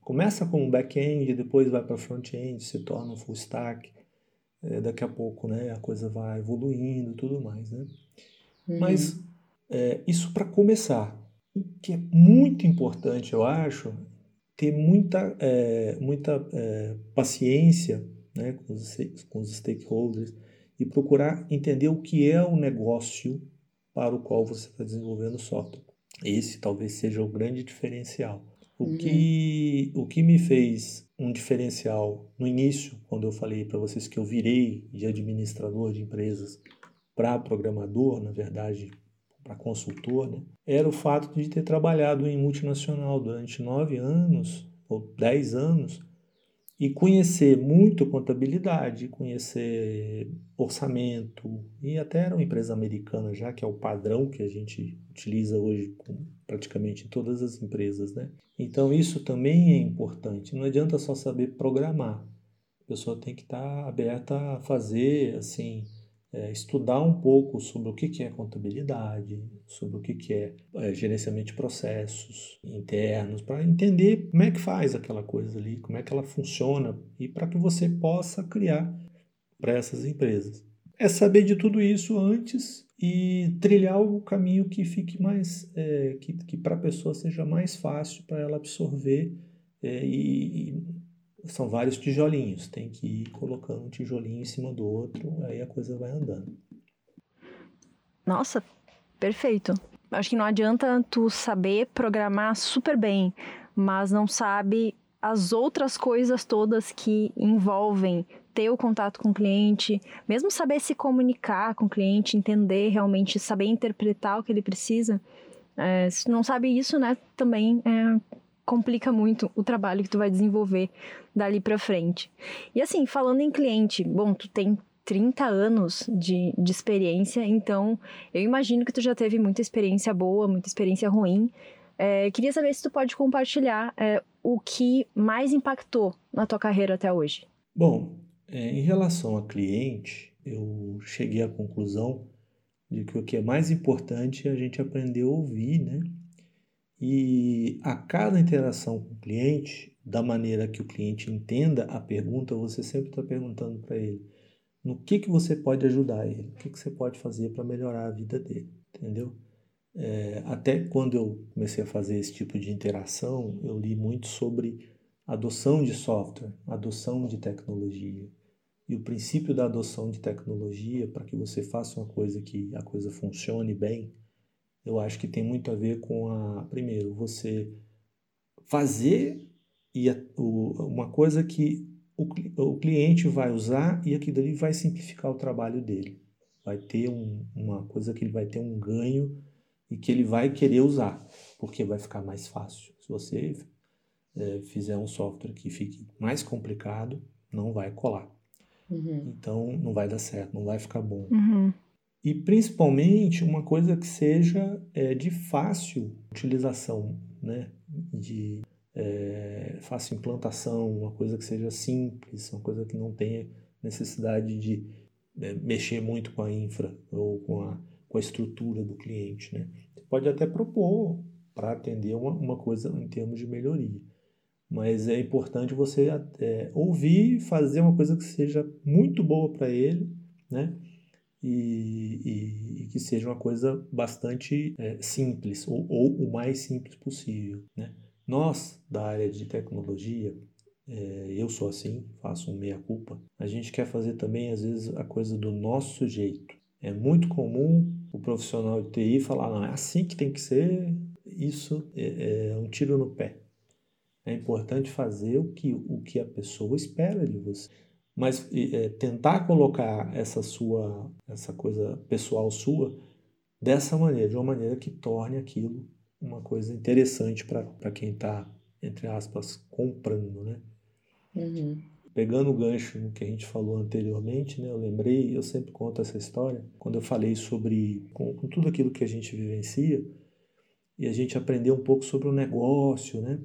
Começa 0.00 0.44
com 0.44 0.62
um 0.62 0.70
back-end, 0.70 1.34
depois 1.34 1.68
vai 1.70 1.82
para 1.82 1.96
front-end, 1.96 2.62
se 2.62 2.80
torna 2.80 3.12
um 3.12 3.16
full 3.16 3.34
stack. 3.34 3.90
É, 4.62 4.80
daqui 4.80 5.04
a 5.04 5.08
pouco 5.08 5.46
né, 5.46 5.70
a 5.70 5.78
coisa 5.78 6.08
vai 6.08 6.38
evoluindo 6.38 7.12
e 7.12 7.14
tudo 7.14 7.40
mais. 7.40 7.70
Né? 7.70 7.86
Uhum. 8.68 8.78
Mas 8.78 9.20
é, 9.70 10.00
isso 10.06 10.32
para 10.32 10.44
começar. 10.44 11.18
O 11.54 11.62
que 11.80 11.92
é 11.92 11.96
muito 11.96 12.66
importante, 12.66 13.32
eu 13.32 13.44
acho, 13.44 13.94
ter 14.56 14.72
muita, 14.72 15.36
é, 15.38 15.96
muita 16.00 16.46
é, 16.52 16.94
paciência 17.14 18.04
né, 18.36 18.52
com, 18.52 18.74
os, 18.74 18.96
com 19.28 19.38
os 19.40 19.56
stakeholders 19.56 20.34
e 20.78 20.84
procurar 20.84 21.46
entender 21.50 21.88
o 21.88 22.00
que 22.00 22.30
é 22.30 22.42
o 22.42 22.56
negócio 22.56 23.40
para 23.92 24.14
o 24.14 24.20
qual 24.20 24.44
você 24.44 24.68
está 24.68 24.82
desenvolvendo 24.82 25.36
o 25.36 25.40
software. 25.40 25.82
Esse 26.24 26.58
talvez 26.58 26.94
seja 26.94 27.22
o 27.22 27.28
grande 27.28 27.62
diferencial. 27.62 28.44
O, 28.76 28.84
uhum. 28.84 28.98
que, 28.98 29.92
o 29.94 30.06
que 30.06 30.22
me 30.22 30.38
fez 30.38 31.08
um 31.18 31.32
diferencial 31.32 32.32
no 32.36 32.46
início, 32.46 32.98
quando 33.06 33.24
eu 33.24 33.32
falei 33.32 33.64
para 33.64 33.78
vocês 33.78 34.08
que 34.08 34.18
eu 34.18 34.24
virei 34.24 34.88
de 34.92 35.06
administrador 35.06 35.92
de 35.92 36.02
empresas 36.02 36.60
para 37.14 37.38
programador, 37.38 38.20
na 38.20 38.32
verdade, 38.32 38.90
para 39.44 39.54
consultor, 39.54 40.28
né, 40.28 40.42
era 40.66 40.88
o 40.88 40.92
fato 40.92 41.32
de 41.38 41.48
ter 41.48 41.62
trabalhado 41.62 42.26
em 42.26 42.36
multinacional 42.36 43.20
durante 43.20 43.62
nove 43.62 43.96
anos 43.96 44.68
ou 44.88 45.12
dez 45.16 45.54
anos 45.54 46.02
e 46.78 46.90
conhecer 46.90 47.56
muito 47.56 48.06
contabilidade, 48.06 49.08
conhecer 49.08 50.30
orçamento, 50.56 51.64
e 51.80 51.98
até 51.98 52.20
era 52.20 52.34
uma 52.34 52.42
empresa 52.42 52.72
americana 52.72 53.32
já, 53.32 53.52
que 53.52 53.64
é 53.64 53.68
o 53.68 53.74
padrão 53.74 54.28
que 54.28 54.42
a 54.42 54.48
gente 54.48 54.98
utiliza 55.10 55.58
hoje 55.58 55.96
praticamente 56.46 57.04
em 57.04 57.08
todas 57.08 57.42
as 57.42 57.62
empresas, 57.62 58.12
né? 58.14 58.28
Então 58.58 58.92
isso 58.92 59.20
também 59.20 59.72
é 59.72 59.78
importante, 59.78 60.54
não 60.54 60.64
adianta 60.64 60.98
só 60.98 61.14
saber 61.14 61.56
programar, 61.56 62.26
a 62.80 62.84
pessoa 62.86 63.18
tem 63.18 63.34
que 63.34 63.42
estar 63.42 63.88
aberta 63.88 64.36
a 64.36 64.60
fazer, 64.60 65.36
assim, 65.36 65.84
é, 66.34 66.50
estudar 66.50 67.00
um 67.00 67.20
pouco 67.20 67.60
sobre 67.60 67.88
o 67.88 67.94
que, 67.94 68.08
que 68.08 68.24
é 68.24 68.28
contabilidade, 68.28 69.40
sobre 69.68 69.98
o 69.98 70.00
que, 70.00 70.14
que 70.14 70.32
é, 70.34 70.52
é 70.74 70.92
gerenciamento 70.92 71.46
de 71.46 71.54
processos 71.54 72.58
internos, 72.64 73.40
para 73.40 73.62
entender 73.62 74.28
como 74.30 74.42
é 74.42 74.50
que 74.50 74.58
faz 74.58 74.96
aquela 74.96 75.22
coisa 75.22 75.58
ali, 75.58 75.76
como 75.76 75.96
é 75.96 76.02
que 76.02 76.12
ela 76.12 76.24
funciona 76.24 76.98
e 77.20 77.28
para 77.28 77.46
que 77.46 77.56
você 77.56 77.88
possa 77.88 78.42
criar 78.42 78.92
para 79.60 79.74
essas 79.74 80.04
empresas. 80.04 80.66
É 80.98 81.08
saber 81.08 81.44
de 81.44 81.54
tudo 81.54 81.80
isso 81.80 82.18
antes 82.18 82.84
e 83.00 83.56
trilhar 83.60 84.00
o 84.00 84.20
caminho 84.20 84.68
que 84.68 84.84
fique 84.84 85.22
mais, 85.22 85.70
é, 85.74 86.16
que, 86.20 86.32
que 86.32 86.56
para 86.56 86.74
a 86.74 86.78
pessoa 86.78 87.14
seja 87.14 87.44
mais 87.44 87.76
fácil 87.76 88.24
para 88.24 88.40
ela 88.40 88.56
absorver 88.56 89.32
é, 89.80 90.04
e, 90.04 90.70
e 90.70 90.84
são 91.46 91.68
vários 91.68 91.96
tijolinhos, 91.96 92.68
tem 92.68 92.88
que 92.88 93.06
ir 93.06 93.30
colocando 93.30 93.84
um 93.84 93.90
tijolinho 93.90 94.40
em 94.40 94.44
cima 94.44 94.72
do 94.72 94.86
outro, 94.86 95.44
aí 95.44 95.60
a 95.60 95.66
coisa 95.66 95.96
vai 95.96 96.10
andando. 96.10 96.56
Nossa, 98.26 98.62
perfeito. 99.18 99.74
Acho 100.10 100.30
que 100.30 100.36
não 100.36 100.44
adianta 100.44 101.04
tu 101.10 101.28
saber 101.28 101.86
programar 101.92 102.54
super 102.56 102.96
bem, 102.96 103.34
mas 103.74 104.12
não 104.12 104.26
sabe 104.26 104.94
as 105.20 105.52
outras 105.52 105.96
coisas 105.96 106.44
todas 106.44 106.92
que 106.92 107.32
envolvem 107.36 108.26
ter 108.54 108.70
o 108.70 108.76
contato 108.76 109.18
com 109.18 109.30
o 109.30 109.34
cliente, 109.34 110.00
mesmo 110.28 110.50
saber 110.50 110.80
se 110.80 110.94
comunicar 110.94 111.74
com 111.74 111.86
o 111.86 111.88
cliente, 111.88 112.36
entender 112.36 112.90
realmente, 112.90 113.38
saber 113.38 113.64
interpretar 113.64 114.38
o 114.38 114.44
que 114.44 114.52
ele 114.52 114.62
precisa. 114.62 115.20
É, 115.76 116.08
se 116.08 116.30
não 116.30 116.44
sabe 116.44 116.68
isso, 116.68 116.98
né, 116.98 117.16
também 117.36 117.82
é, 117.84 118.20
complica 118.64 119.12
muito 119.12 119.50
o 119.54 119.62
trabalho 119.62 120.02
que 120.02 120.08
tu 120.08 120.18
vai 120.18 120.30
desenvolver 120.30 120.90
dali 121.34 121.60
para 121.60 121.78
frente. 121.78 122.30
E 122.74 122.80
assim, 122.80 123.06
falando 123.06 123.40
em 123.40 123.50
cliente, 123.50 124.04
bom, 124.04 124.34
tu 124.34 124.48
tem 124.48 124.78
30 125.04 125.44
anos 125.44 126.08
de, 126.08 126.54
de 126.56 126.70
experiência, 126.70 127.44
então 127.44 127.98
eu 128.32 128.40
imagino 128.40 128.84
que 128.84 128.92
tu 128.92 129.00
já 129.00 129.14
teve 129.14 129.38
muita 129.38 129.60
experiência 129.60 130.14
boa, 130.14 130.48
muita 130.48 130.68
experiência 130.68 131.08
ruim. 131.08 131.50
É, 131.98 132.30
queria 132.30 132.52
saber 132.52 132.74
se 132.74 132.82
tu 132.82 132.90
pode 132.90 133.14
compartilhar 133.14 133.92
é, 133.96 134.22
o 134.42 134.58
que 134.58 135.06
mais 135.14 135.52
impactou 135.52 136.14
na 136.32 136.46
tua 136.46 136.58
carreira 136.58 136.94
até 136.94 137.12
hoje. 137.12 137.46
Bom, 137.74 138.16
é, 138.48 138.70
em 138.70 138.82
relação 138.82 139.36
a 139.36 139.46
cliente, 139.46 140.32
eu 140.44 140.98
cheguei 141.02 141.42
à 141.42 141.48
conclusão 141.48 142.26
de 142.90 143.04
que 143.04 143.18
o 143.18 143.22
que 143.22 143.36
é 143.36 143.42
mais 143.42 143.70
importante 143.70 144.48
é 144.48 144.50
a 144.50 144.56
gente 144.56 144.80
aprender 144.80 145.22
a 145.22 145.28
ouvir, 145.28 145.80
né? 145.80 146.00
E 147.06 147.80
a 147.82 147.94
cada 147.94 148.40
interação 148.40 148.98
com 148.98 149.12
o 149.12 149.18
cliente, 149.18 149.94
da 150.02 150.22
maneira 150.22 150.66
que 150.66 150.80
o 150.80 150.86
cliente 150.86 151.30
entenda 151.30 151.84
a 151.84 152.00
pergunta, 152.00 152.54
você 152.54 152.82
sempre 152.82 153.10
está 153.10 153.22
perguntando 153.22 153.78
para 153.80 153.98
ele 153.98 154.26
no 154.82 154.98
que, 155.02 155.18
que 155.18 155.28
você 155.28 155.54
pode 155.54 155.84
ajudar 155.84 156.26
ele, 156.26 156.48
o 156.48 156.52
que, 156.52 156.70
que 156.70 156.78
você 156.78 156.90
pode 156.90 157.18
fazer 157.18 157.50
para 157.50 157.62
melhorar 157.62 158.06
a 158.06 158.10
vida 158.10 158.40
dele, 158.40 158.72
entendeu? 158.88 159.36
É, 159.94 160.42
até 160.46 160.82
quando 160.88 161.14
eu 161.14 161.46
comecei 161.52 161.84
a 161.84 161.86
fazer 161.86 162.18
esse 162.18 162.32
tipo 162.32 162.58
de 162.58 162.70
interação, 162.70 163.60
eu 163.62 163.78
li 163.78 163.94
muito 163.94 164.26
sobre 164.26 164.90
adoção 165.26 165.84
de 165.84 165.92
software, 165.92 166.54
adoção 166.66 167.26
de 167.26 167.36
tecnologia. 167.36 168.26
e 168.88 168.94
o 168.94 169.02
princípio 169.02 169.54
da 169.54 169.66
adoção 169.66 170.10
de 170.10 170.20
tecnologia 170.20 171.06
para 171.08 171.24
que 171.24 171.36
você 171.36 171.62
faça 171.62 172.00
uma 172.00 172.08
coisa 172.08 172.40
que 172.40 172.74
a 172.74 172.82
coisa 172.82 173.10
funcione 173.10 173.74
bem, 173.74 174.10
eu 174.84 175.00
acho 175.00 175.18
que 175.18 175.26
tem 175.26 175.42
muito 175.42 175.70
a 175.70 175.74
ver 175.74 176.00
com 176.00 176.28
a 176.28 176.64
primeiro 176.64 177.14
você 177.14 177.72
fazer 178.66 179.48
e 179.94 180.10
a, 180.10 180.16
o, 180.36 180.72
uma 180.86 181.10
coisa 181.10 181.42
que 181.42 181.88
o, 182.16 182.26
o 182.62 182.78
cliente 182.78 183.28
vai 183.28 183.50
usar 183.50 184.06
e 184.06 184.14
aquilo 184.14 184.40
ali 184.40 184.54
vai 184.54 184.72
simplificar 184.72 185.30
o 185.30 185.36
trabalho 185.36 185.80
dele. 185.80 186.22
Vai 186.64 186.78
ter 186.78 187.08
um, 187.08 187.46
uma 187.54 187.84
coisa 187.86 188.12
que 188.12 188.24
ele 188.24 188.32
vai 188.32 188.46
ter 188.46 188.58
um 188.58 188.78
ganho 188.78 189.42
e 189.90 189.96
que 189.96 190.10
ele 190.10 190.24
vai 190.24 190.50
querer 190.52 190.80
usar, 190.80 191.26
porque 191.58 191.84
vai 191.84 191.98
ficar 191.98 192.22
mais 192.22 192.48
fácil. 192.48 192.92
Se 193.00 193.08
você 193.08 193.56
é, 194.36 194.60
fizer 194.62 194.96
um 194.96 195.06
software 195.06 195.52
que 195.52 195.70
fique 195.70 196.08
mais 196.18 196.42
complicado, 196.42 197.22
não 197.52 197.72
vai 197.72 197.90
colar. 197.90 198.28
Uhum. 198.90 199.34
Então 199.38 199.76
não 199.78 199.92
vai 199.92 200.08
dar 200.08 200.18
certo, 200.18 200.54
não 200.54 200.64
vai 200.64 200.78
ficar 200.78 201.02
bom. 201.02 201.28
Uhum. 201.30 201.72
E 202.24 202.34
principalmente 202.34 203.44
uma 203.44 203.62
coisa 203.62 203.96
que 203.96 204.06
seja 204.06 204.82
é, 204.94 205.14
de 205.14 205.30
fácil 205.30 206.16
utilização, 206.30 207.20
né? 207.42 207.70
de 208.12 208.62
é, 208.94 209.78
fácil 209.82 210.16
implantação, 210.16 210.90
uma 210.90 211.10
coisa 211.10 211.36
que 211.36 211.44
seja 211.44 211.70
simples, 211.70 212.50
uma 212.52 212.62
coisa 212.62 212.84
que 212.84 212.96
não 212.96 213.12
tenha 213.12 213.46
necessidade 213.82 214.58
de 214.58 214.86
é, 215.40 215.52
mexer 215.54 216.00
muito 216.00 216.32
com 216.32 216.42
a 216.42 216.50
infra 216.50 216.96
ou 217.12 217.40
com 217.40 217.60
a, 217.60 217.78
com 218.08 218.16
a 218.16 218.20
estrutura 218.20 218.82
do 218.82 218.94
cliente. 218.94 219.54
Né? 219.54 219.68
Você 219.94 220.00
pode 220.08 220.28
até 220.28 220.46
propor 220.46 221.22
para 221.54 221.72
atender 221.72 222.14
uma, 222.14 222.30
uma 222.30 222.56
coisa 222.56 222.88
em 222.88 223.06
termos 223.06 223.38
de 223.38 223.46
melhoria 223.46 224.00
mas 224.74 225.08
é 225.08 225.20
importante 225.20 225.72
você 225.72 226.08
é, 226.40 226.70
ouvir, 226.74 227.38
fazer 227.38 227.80
uma 227.80 227.94
coisa 227.94 228.16
que 228.16 228.24
seja 228.24 228.68
muito 228.84 229.22
boa 229.22 229.52
para 229.52 229.68
ele, 229.68 230.10
né? 230.50 230.74
E, 231.46 232.22
e, 232.24 232.84
e, 232.84 232.86
que 232.86 232.98
seja 232.98 233.28
uma 233.28 233.36
coisa 233.36 233.86
bastante 233.92 234.74
é, 234.78 234.96
simples, 235.02 235.68
ou, 235.68 235.86
ou, 235.90 236.16
o 236.16 236.32
mais 236.32 236.60
simples 236.60 236.94
possível, 236.96 237.62
né? 237.76 237.94
Nós, 238.26 238.82
da 238.90 239.04
área 239.04 239.30
de 239.30 239.44
tecnologia, 239.44 240.34
é, 240.88 241.34
eu 241.36 241.50
sou 241.50 241.68
assim, 241.68 242.06
faço 242.22 242.50
um 242.50 242.56
meia-culpa, 242.56 243.20
a 243.38 243.46
gente 243.46 243.70
quer 243.70 243.86
fazer 243.86 244.14
também, 244.14 244.52
às 244.52 244.62
vezes, 244.62 244.96
a 244.96 245.04
coisa 245.04 245.36
do 245.36 245.52
nosso 245.52 246.08
jeito. 246.08 246.54
É 246.80 246.90
muito 246.90 247.28
comum 247.28 247.94
o 248.10 248.18
profissional 248.18 248.82
de 248.82 248.90
TI 248.90 249.20
falar, 249.20 249.50
não, 249.50 249.64
é 249.64 249.68
assim 249.68 250.06
que 250.06 250.16
tem 250.16 250.32
que 250.32 250.40
ser, 250.40 250.96
isso 251.26 251.86
é, 251.94 252.52
é 252.52 252.56
um 252.56 252.70
tiro 252.70 252.96
no 252.96 253.10
pé. 253.10 253.36
É 254.24 254.32
importante 254.32 254.90
fazer 254.90 255.36
o 255.36 255.52
que, 255.52 255.74
o 255.74 256.00
que 256.00 256.18
a 256.18 256.24
pessoa 256.24 256.74
espera 256.74 257.26
de 257.26 257.36
você. 257.36 257.68
Mas 258.16 258.48
é, 258.52 258.88
tentar 258.90 259.46
colocar 259.46 260.14
essa 260.14 260.42
sua, 260.42 261.10
essa 261.28 261.52
coisa 261.52 261.96
pessoal 262.08 262.50
sua 262.50 262.96
dessa 263.60 263.96
maneira, 263.96 264.28
de 264.28 264.36
uma 264.36 264.44
maneira 264.44 264.76
que 264.76 264.90
torne 264.90 265.36
aquilo 265.36 265.84
uma 266.24 266.40
coisa 266.40 266.72
interessante 266.72 267.44
para 267.44 267.90
quem 267.90 268.10
está, 268.10 268.48
entre 268.82 269.06
aspas, 269.06 269.56
comprando, 269.70 270.42
né? 270.42 270.60
Uhum. 271.34 271.82
Pegando 272.14 272.50
o 272.50 272.54
gancho 272.54 272.98
no 272.98 273.10
que 273.10 273.24
a 273.24 273.26
gente 273.26 273.44
falou 273.44 273.76
anteriormente, 273.76 274.60
né? 274.60 274.70
Eu 274.70 274.78
lembrei, 274.78 275.36
eu 275.36 275.42
sempre 275.42 275.72
conto 275.72 276.00
essa 276.00 276.16
história, 276.16 276.64
quando 276.78 276.94
eu 276.96 277.02
falei 277.02 277.34
sobre, 277.34 278.08
com, 278.12 278.34
com 278.34 278.48
tudo 278.48 278.68
aquilo 278.68 278.90
que 278.90 279.04
a 279.04 279.08
gente 279.08 279.36
vivencia, 279.36 280.04
e 280.98 281.06
a 281.06 281.12
gente 281.12 281.36
aprendeu 281.36 281.74
um 281.74 281.82
pouco 281.82 282.04
sobre 282.04 282.28
o 282.28 282.32
negócio, 282.32 283.20
né? 283.20 283.40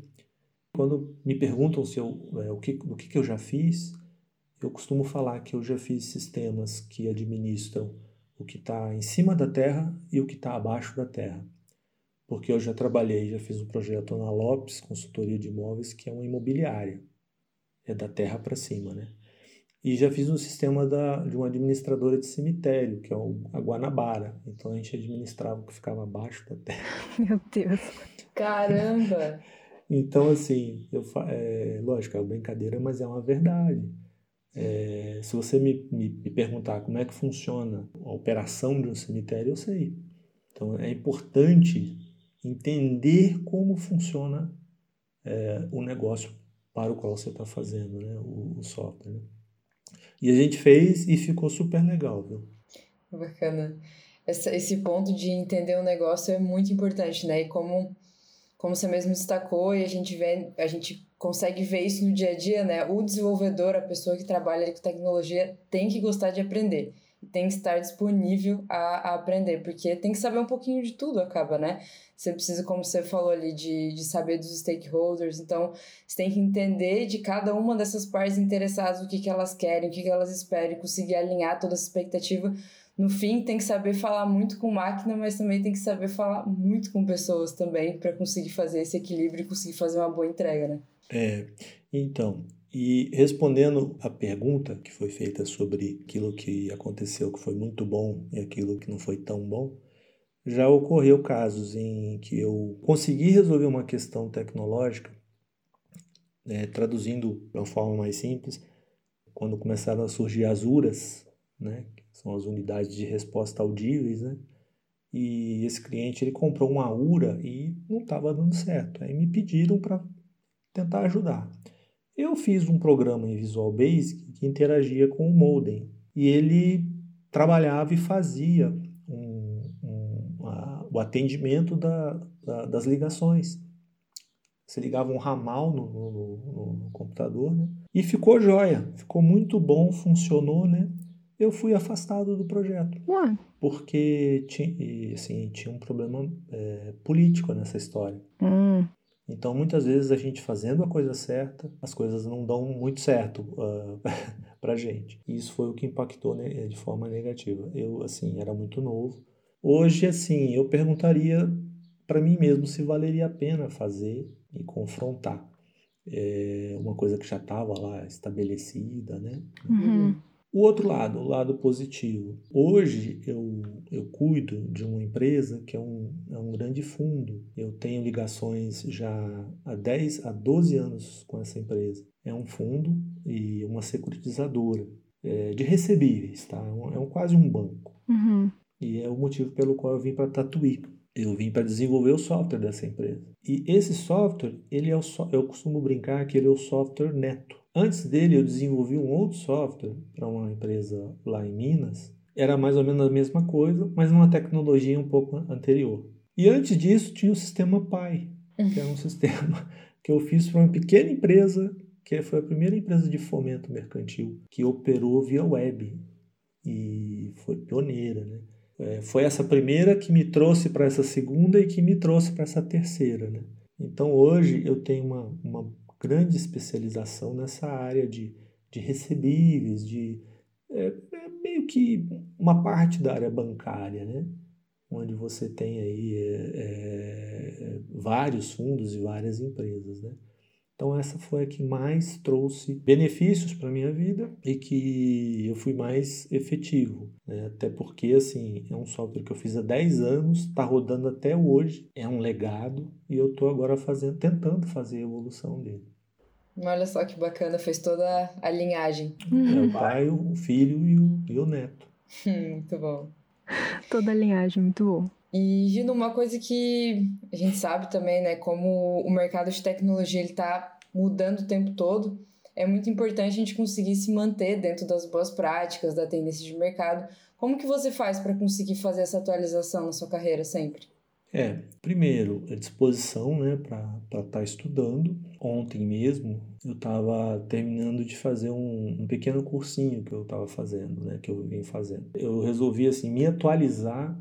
Quando 0.73 1.17
me 1.25 1.35
perguntam 1.35 1.83
se 1.83 1.99
eu, 1.99 2.29
é, 2.43 2.51
o, 2.51 2.57
que, 2.57 2.79
o 2.85 2.95
que, 2.95 3.09
que 3.09 3.17
eu 3.17 3.23
já 3.23 3.37
fiz, 3.37 3.93
eu 4.61 4.71
costumo 4.71 5.03
falar 5.03 5.39
que 5.41 5.55
eu 5.55 5.63
já 5.63 5.77
fiz 5.77 6.05
sistemas 6.05 6.81
que 6.81 7.07
administram 7.07 7.95
o 8.37 8.45
que 8.45 8.57
está 8.57 8.93
em 8.93 9.01
cima 9.01 9.35
da 9.35 9.47
terra 9.47 9.93
e 10.11 10.19
o 10.19 10.25
que 10.25 10.35
está 10.35 10.55
abaixo 10.55 10.95
da 10.95 11.05
terra. 11.05 11.45
Porque 12.27 12.51
eu 12.51 12.59
já 12.59 12.73
trabalhei, 12.73 13.29
já 13.29 13.39
fiz 13.39 13.59
um 13.59 13.65
projeto 13.65 14.17
na 14.17 14.29
Lopes, 14.29 14.81
consultoria 14.81 15.37
de 15.37 15.47
imóveis, 15.47 15.93
que 15.93 16.09
é 16.09 16.13
uma 16.13 16.23
imobiliária. 16.23 17.01
É 17.85 17.93
da 17.93 18.07
terra 18.07 18.37
para 18.37 18.55
cima, 18.55 18.93
né? 18.93 19.07
E 19.83 19.95
já 19.95 20.11
fiz 20.11 20.29
um 20.29 20.37
sistema 20.37 20.85
da, 20.85 21.25
de 21.25 21.35
uma 21.35 21.47
administradora 21.47 22.17
de 22.17 22.25
cemitério, 22.25 22.99
que 22.99 23.13
é 23.13 23.17
a 23.53 23.59
Guanabara. 23.59 24.39
Então 24.45 24.71
a 24.71 24.75
gente 24.75 24.95
administrava 24.95 25.61
o 25.61 25.65
que 25.65 25.73
ficava 25.73 26.03
abaixo 26.03 26.47
da 26.49 26.55
terra. 26.57 26.85
Meu 27.17 27.41
Deus. 27.51 27.79
Caramba! 28.35 29.41
Então, 29.89 30.29
assim, 30.29 30.87
eu, 30.91 31.03
é, 31.27 31.79
lógico, 31.81 32.15
é 32.15 32.19
uma 32.19 32.27
brincadeira, 32.27 32.79
mas 32.79 33.01
é 33.01 33.07
uma 33.07 33.21
verdade. 33.21 33.89
É, 34.55 35.19
se 35.23 35.35
você 35.35 35.59
me, 35.59 35.87
me, 35.91 36.09
me, 36.09 36.29
perguntar 36.29 36.81
como 36.81 36.97
é 36.97 37.05
que 37.05 37.13
funciona 37.13 37.87
a 37.93 38.11
operação 38.11 38.81
de 38.81 38.89
um 38.89 38.95
cemitério, 38.95 39.51
eu 39.51 39.55
sei. 39.55 39.95
Então, 40.51 40.77
é 40.77 40.89
importante 40.89 41.97
entender 42.43 43.41
como 43.43 43.75
funciona 43.75 44.51
é, 45.23 45.67
o 45.71 45.81
negócio 45.81 46.31
para 46.73 46.91
o 46.91 46.95
qual 46.95 47.15
você 47.15 47.29
está 47.29 47.45
fazendo 47.45 47.99
né, 47.99 48.15
o, 48.17 48.55
o 48.57 48.63
software. 48.63 49.11
Né? 49.11 49.21
E 50.21 50.29
a 50.29 50.35
gente 50.35 50.57
fez 50.57 51.07
e 51.07 51.15
ficou 51.15 51.49
super 51.49 51.85
legal, 51.85 52.23
viu? 52.23 52.47
Bacana. 53.11 53.77
Esse 54.27 54.77
ponto 54.77 55.15
de 55.15 55.29
entender 55.29 55.77
o 55.77 55.83
negócio 55.83 56.33
é 56.33 56.39
muito 56.39 56.71
importante, 56.71 57.25
né? 57.25 57.41
E 57.41 57.47
como 57.47 57.95
como 58.59 58.75
você 58.75 58.89
mesmo 58.89 59.11
destacou, 59.13 59.73
e 59.73 59.85
a 59.85 59.87
gente 59.87 60.17
vê, 60.17 60.51
a 60.57 60.67
gente 60.67 61.08
consegue 61.19 61.63
ver 61.63 61.81
isso 61.81 62.05
no 62.05 62.13
dia 62.13 62.31
a 62.31 62.35
dia, 62.35 62.63
né? 62.63 62.85
O 62.85 63.03
desenvolvedor, 63.03 63.75
a 63.75 63.81
pessoa 63.81 64.15
que 64.15 64.23
trabalha 64.23 64.71
com 64.71 64.81
tecnologia, 64.81 65.59
tem 65.69 65.89
que 65.89 65.99
gostar 65.99 66.31
de 66.31 66.39
aprender. 66.39 66.93
Tem 67.33 67.49
que 67.49 67.53
estar 67.53 67.77
disponível 67.77 68.63
a, 68.69 69.09
a 69.09 69.15
aprender, 69.15 69.61
porque 69.61 69.93
tem 69.97 70.13
que 70.13 70.17
saber 70.17 70.39
um 70.39 70.45
pouquinho 70.45 70.81
de 70.81 70.93
tudo, 70.93 71.19
acaba, 71.19 71.57
né? 71.57 71.81
Você 72.15 72.31
precisa, 72.31 72.63
como 72.63 72.83
você 72.83 73.03
falou 73.03 73.31
ali, 73.31 73.53
de, 73.53 73.93
de 73.93 74.05
saber 74.05 74.37
dos 74.37 74.57
stakeholders. 74.57 75.41
Então, 75.41 75.73
você 76.07 76.15
tem 76.15 76.31
que 76.31 76.39
entender 76.39 77.05
de 77.05 77.19
cada 77.19 77.53
uma 77.53 77.75
dessas 77.75 78.05
partes 78.05 78.37
interessadas 78.37 79.01
o 79.01 79.07
que, 79.07 79.19
que 79.19 79.29
elas 79.29 79.53
querem, 79.53 79.89
o 79.89 79.91
que, 79.91 80.01
que 80.01 80.09
elas 80.09 80.33
esperam, 80.33 80.75
conseguir 80.75 81.15
alinhar 81.15 81.59
toda 81.59 81.73
essa 81.73 81.83
expectativa 81.83 82.53
no 82.99 83.09
fim 83.09 83.41
tem 83.45 83.57
que 83.57 83.63
saber 83.63 83.93
falar 83.93 84.25
muito 84.25 84.59
com 84.59 84.69
máquina, 84.69 85.15
mas 85.15 85.37
também 85.37 85.61
tem 85.61 85.71
que 85.71 85.79
saber 85.79 86.09
falar 86.09 86.45
muito 86.45 86.91
com 86.91 87.05
pessoas 87.05 87.53
também 87.53 87.97
para 87.97 88.11
conseguir 88.11 88.49
fazer 88.49 88.81
esse 88.81 88.97
equilíbrio 88.97 89.43
e 89.43 89.47
conseguir 89.47 89.77
fazer 89.77 89.99
uma 89.99 90.09
boa 90.09 90.27
entrega, 90.27 90.67
né? 90.67 90.79
É, 91.11 91.47
então, 91.91 92.45
e 92.71 93.09
respondendo 93.13 93.97
a 93.99 94.09
pergunta 94.09 94.75
que 94.75 94.91
foi 94.91 95.09
feita 95.09 95.43
sobre 95.45 96.01
aquilo 96.03 96.33
que 96.33 96.71
aconteceu 96.71 97.31
que 97.31 97.39
foi 97.39 97.55
muito 97.55 97.83
bom 97.83 98.27
e 98.31 98.39
aquilo 98.39 98.77
que 98.77 98.89
não 98.89 98.99
foi 98.99 99.17
tão 99.17 99.43
bom, 99.43 99.75
já 100.45 100.69
ocorreu 100.69 101.21
casos 101.21 101.75
em 101.75 102.19
que 102.19 102.39
eu 102.39 102.79
consegui 102.83 103.31
resolver 103.31 103.65
uma 103.65 103.83
questão 103.83 104.29
tecnológica, 104.29 105.11
né, 106.45 106.67
traduzindo 106.67 107.49
de 107.51 107.57
uma 107.57 107.65
forma 107.65 107.95
mais 107.97 108.17
simples, 108.17 108.63
quando 109.33 109.57
começaram 109.57 110.03
a 110.03 110.07
surgir 110.07 110.45
as 110.45 110.63
URAS, 110.63 111.27
né, 111.59 111.85
são 112.11 112.35
as 112.35 112.45
unidades 112.45 112.95
de 112.95 113.05
resposta 113.05 113.63
audíveis, 113.63 114.21
né? 114.21 114.37
E 115.11 115.65
esse 115.65 115.81
cliente 115.81 116.23
ele 116.23 116.31
comprou 116.31 116.69
uma 116.69 116.91
URA 116.93 117.39
e 117.43 117.75
não 117.89 117.99
estava 117.99 118.33
dando 118.33 118.53
certo. 118.53 119.03
Aí 119.03 119.13
me 119.13 119.25
pediram 119.25 119.79
para 119.79 120.03
tentar 120.73 121.01
ajudar. 121.01 121.49
Eu 122.15 122.35
fiz 122.35 122.67
um 122.67 122.77
programa 122.77 123.27
em 123.27 123.35
Visual 123.35 123.71
Basic 123.71 124.31
que 124.33 124.45
interagia 124.45 125.07
com 125.07 125.29
o 125.29 125.33
modem 125.33 125.89
e 126.15 126.27
ele 126.27 126.85
trabalhava 127.31 127.93
e 127.93 127.97
fazia 127.97 128.69
um, 129.07 129.61
um, 129.83 130.47
a, 130.47 130.87
o 130.91 130.99
atendimento 130.99 131.75
da, 131.75 132.21
da, 132.43 132.65
das 132.65 132.85
ligações. 132.85 133.59
Você 134.67 134.81
ligava 134.81 135.11
um 135.11 135.17
ramal 135.17 135.73
no, 135.73 135.85
no, 135.87 136.73
no, 136.83 136.89
computador, 136.91 137.55
né? 137.55 137.67
E 137.93 138.03
ficou 138.03 138.39
jóia, 138.39 138.87
ficou 138.95 139.21
muito 139.21 139.59
bom, 139.59 139.91
funcionou, 139.91 140.67
né? 140.67 140.91
eu 141.39 141.51
fui 141.51 141.73
afastado 141.73 142.35
do 142.35 142.43
projeto. 142.43 143.01
Ué. 143.07 143.37
Porque 143.59 144.45
tinha, 144.47 145.13
assim, 145.13 145.49
tinha 145.49 145.73
um 145.73 145.79
problema 145.79 146.29
é, 146.51 146.93
político 147.03 147.53
nessa 147.53 147.77
história. 147.77 148.21
Hum. 148.41 148.85
Então, 149.29 149.53
muitas 149.53 149.85
vezes, 149.85 150.11
a 150.11 150.17
gente 150.17 150.41
fazendo 150.41 150.83
a 150.83 150.87
coisa 150.87 151.13
certa, 151.13 151.71
as 151.81 151.93
coisas 151.93 152.25
não 152.25 152.45
dão 152.45 152.65
muito 152.65 152.99
certo 152.99 153.41
uh, 153.41 154.01
pra 154.59 154.75
gente. 154.75 155.21
E 155.27 155.35
isso 155.35 155.53
foi 155.53 155.69
o 155.69 155.73
que 155.73 155.85
impactou 155.85 156.33
né, 156.33 156.49
de 156.67 156.75
forma 156.75 157.07
negativa. 157.07 157.71
Eu, 157.75 158.01
assim, 158.01 158.39
era 158.39 158.53
muito 158.53 158.81
novo. 158.81 159.23
Hoje, 159.61 160.07
assim, 160.07 160.53
eu 160.53 160.65
perguntaria 160.65 161.47
para 162.07 162.19
mim 162.19 162.37
mesmo 162.39 162.65
se 162.65 162.81
valeria 162.81 163.27
a 163.27 163.29
pena 163.29 163.69
fazer 163.69 164.27
e 164.53 164.63
confrontar. 164.63 165.47
É 166.07 166.75
uma 166.79 166.95
coisa 166.95 167.19
que 167.19 167.27
já 167.27 167.37
estava 167.37 167.79
lá 167.79 168.03
estabelecida, 168.05 169.19
né? 169.19 169.43
Uhum. 169.69 170.15
O 170.51 170.61
outro 170.61 170.87
lado, 170.87 171.19
o 171.19 171.27
lado 171.27 171.59
positivo. 171.59 172.39
Hoje 172.51 173.21
eu, 173.27 173.61
eu 173.91 174.05
cuido 174.07 174.67
de 174.71 174.83
uma 174.83 175.01
empresa 175.01 175.61
que 175.65 175.77
é 175.77 175.79
um, 175.79 176.11
é 176.31 176.37
um 176.37 176.51
grande 176.51 176.81
fundo. 176.81 177.45
Eu 177.55 177.71
tenho 177.73 178.03
ligações 178.03 178.81
já 178.81 179.11
há 179.63 179.75
10 179.75 180.25
a 180.25 180.31
12 180.31 180.75
anos 180.75 181.23
com 181.27 181.39
essa 181.39 181.59
empresa. 181.59 182.03
É 182.25 182.33
um 182.33 182.45
fundo 182.45 182.97
e 183.25 183.63
uma 183.65 183.81
securitizadora. 183.83 184.87
é, 185.23 185.51
de 185.51 185.63
recebíveis, 185.63 186.45
tá? 186.45 186.57
É, 186.57 186.71
um, 186.71 186.93
é 186.93 186.99
um, 186.99 187.09
quase 187.09 187.35
um 187.35 187.49
banco. 187.49 188.01
Uhum. 188.07 188.49
E 188.81 189.01
é 189.01 189.09
o 189.09 189.17
motivo 189.17 189.51
pelo 189.51 189.75
qual 189.75 189.95
eu 189.95 189.99
vim 189.99 190.15
para 190.15 190.29
Tatuí. 190.29 190.81
Eu 191.15 191.35
vim 191.35 191.51
para 191.51 191.63
desenvolver 191.63 192.11
o 192.11 192.17
software 192.17 192.59
dessa 192.59 192.85
empresa. 192.85 193.21
E 193.43 193.63
esse 193.67 193.93
software, 193.93 194.57
ele 194.71 194.89
é 194.89 194.95
o 194.95 195.01
so 195.01 195.27
eu 195.31 195.45
costumo 195.45 195.81
brincar 195.81 196.25
que 196.25 196.37
ele 196.37 196.47
é 196.47 196.49
o 196.49 196.55
software 196.55 197.13
neto. 197.13 197.58
Antes 197.75 198.05
dele, 198.05 198.35
eu 198.35 198.43
desenvolvi 198.43 198.97
um 198.97 199.07
outro 199.07 199.37
software 199.37 199.95
para 200.13 200.27
uma 200.27 200.51
empresa 200.51 201.15
lá 201.25 201.45
em 201.45 201.51
Minas. 201.51 202.13
Era 202.35 202.57
mais 202.57 202.75
ou 202.75 202.83
menos 202.83 203.07
a 203.07 203.11
mesma 203.11 203.45
coisa, 203.45 203.91
mas 203.95 204.11
numa 204.11 204.29
tecnologia 204.29 204.99
um 204.99 205.07
pouco 205.07 205.37
anterior. 205.49 206.05
E 206.35 206.47
antes 206.49 206.77
disso, 206.77 207.13
tinha 207.13 207.31
o 207.31 207.35
sistema 207.35 207.79
Pi, 207.81 208.31
que 208.73 208.79
é 208.79 208.85
um 208.85 208.95
sistema 208.97 209.69
que 210.03 210.11
eu 210.11 210.19
fiz 210.19 210.49
para 210.49 210.61
uma 210.61 210.69
pequena 210.69 211.11
empresa, 211.11 211.75
que 212.03 212.21
foi 212.21 212.39
a 212.39 212.43
primeira 212.43 212.75
empresa 212.75 213.07
de 213.07 213.17
fomento 213.17 213.71
mercantil 213.71 214.41
que 214.49 214.63
operou 214.63 215.21
via 215.21 215.43
web 215.43 215.95
e 216.65 217.31
foi 217.35 217.55
pioneira, 217.55 218.25
né? 218.25 218.39
É, 218.79 219.01
foi 219.01 219.23
essa 219.23 219.43
primeira 219.43 219.95
que 219.95 220.11
me 220.11 220.23
trouxe 220.23 220.69
para 220.69 220.85
essa 220.85 221.03
segunda 221.03 221.59
e 221.59 221.67
que 221.67 221.81
me 221.81 221.97
trouxe 221.97 222.31
para 222.31 222.43
essa 222.43 222.61
terceira, 222.61 223.29
né? 223.29 223.41
Então 223.77 224.11
hoje 224.11 224.63
eu 224.65 224.81
tenho 224.81 225.05
uma, 225.05 225.37
uma 225.43 225.71
grande 225.99 226.37
especialização 226.37 227.33
nessa 227.33 227.67
área 227.67 228.07
de, 228.07 228.35
de 228.71 228.79
recebíveis, 228.79 229.87
de 229.87 230.21
é, 230.71 230.93
é 231.13 231.29
meio 231.43 231.67
que 231.67 232.07
uma 232.37 232.63
parte 232.63 233.01
da 233.01 233.13
área 233.13 233.29
bancária, 233.29 234.05
né? 234.05 234.25
onde 234.91 235.13
você 235.13 235.49
tem 235.49 235.79
aí 235.79 236.15
é, 236.15 236.53
é, 236.55 237.79
vários 237.89 238.53
fundos 238.53 238.95
e 238.95 238.99
várias 238.99 239.39
empresas, 239.39 240.01
né? 240.01 240.11
Então 240.73 240.97
essa 240.97 241.19
foi 241.19 241.43
a 241.43 241.45
que 241.45 241.61
mais 241.61 242.17
trouxe 242.19 242.73
benefícios 242.73 243.53
para 243.53 243.69
minha 243.69 243.91
vida 243.91 244.31
e 244.45 244.55
que 244.55 245.45
eu 245.45 245.53
fui 245.53 245.73
mais 245.73 246.25
efetivo, 246.31 247.11
né? 247.27 247.47
até 247.47 247.69
porque 247.69 248.13
assim 248.13 248.65
é 248.69 248.75
um 248.75 248.85
software 248.85 249.23
que 249.23 249.31
eu 249.31 249.35
fiz 249.35 249.57
há 249.57 249.61
10 249.61 249.99
anos, 249.99 250.45
está 250.45 250.63
rodando 250.63 251.09
até 251.09 251.35
hoje, 251.35 251.89
é 251.93 252.07
um 252.07 252.19
legado 252.19 252.89
e 253.09 253.15
eu 253.17 253.31
estou 253.31 253.49
agora 253.49 253.75
fazendo, 253.75 254.17
tentando 254.17 254.67
fazer 254.67 254.99
a 254.99 255.01
evolução 255.01 255.61
dele. 255.61 255.85
Olha 256.61 256.85
só 256.85 257.05
que 257.05 257.17
bacana, 257.17 257.57
fez 257.57 257.79
toda 257.79 258.29
a 258.41 258.49
linhagem. 258.49 259.15
É 259.31 259.61
o 259.61 259.71
pai, 259.71 260.09
o 260.09 260.35
filho 260.35 260.87
e 260.87 260.99
o, 260.99 261.19
e 261.29 261.39
o 261.39 261.45
neto. 261.45 261.87
Muito 262.25 262.77
bom. 262.77 263.09
Toda 263.89 264.11
a 264.11 264.13
linhagem, 264.13 264.63
muito 264.63 264.85
bom. 264.85 265.09
E, 265.31 265.67
Gino, 265.69 265.93
uma 265.93 266.11
coisa 266.11 266.39
que 266.39 267.07
a 267.31 267.35
gente 267.35 267.57
sabe 267.57 267.89
também, 267.89 268.21
né, 268.21 268.35
como 268.35 269.01
o 269.01 269.11
mercado 269.11 269.49
de 269.51 269.61
tecnologia 269.61 270.19
ele 270.19 270.31
está 270.31 270.77
mudando 270.93 271.41
o 271.41 271.47
tempo 271.47 271.71
todo, 271.71 272.19
é 272.55 272.65
muito 272.65 272.89
importante 272.89 273.27
a 273.27 273.35
gente 273.35 273.55
conseguir 273.55 273.95
se 273.95 274.11
manter 274.11 274.59
dentro 274.59 274.85
das 274.87 275.05
boas 275.05 275.29
práticas, 275.29 275.93
da 275.93 276.07
tendência 276.07 276.43
de 276.43 276.57
mercado. 276.57 277.07
Como 277.37 277.57
que 277.57 277.65
você 277.65 277.91
faz 277.91 278.19
para 278.19 278.33
conseguir 278.33 278.75
fazer 278.75 279.03
essa 279.03 279.19
atualização 279.19 279.85
na 279.85 279.91
sua 279.91 280.09
carreira 280.09 280.43
sempre? 280.43 280.87
É, 281.31 281.61
primeiro, 281.79 282.43
a 282.49 282.55
disposição 282.55 283.37
né, 283.39 283.55
para 283.55 284.01
estar 284.03 284.23
tá 284.23 284.43
estudando. 284.43 285.15
Ontem 285.39 285.85
mesmo 285.85 286.41
eu 286.65 286.73
estava 286.73 287.39
terminando 287.47 288.03
de 288.03 288.17
fazer 288.17 288.49
um, 288.49 289.01
um, 289.01 289.07
pequeno 289.07 289.43
cursinho 289.43 290.03
que 290.03 290.11
eu 290.11 290.23
estava 290.23 290.47
fazendo, 290.47 291.05
né, 291.05 291.19
que 291.21 291.29
eu 291.29 291.41
vim 291.47 291.63
fazendo. 291.63 292.09
Eu 292.15 292.41
resolvi 292.41 292.87
assim, 292.87 293.11
me 293.11 293.25
atualizar 293.25 294.19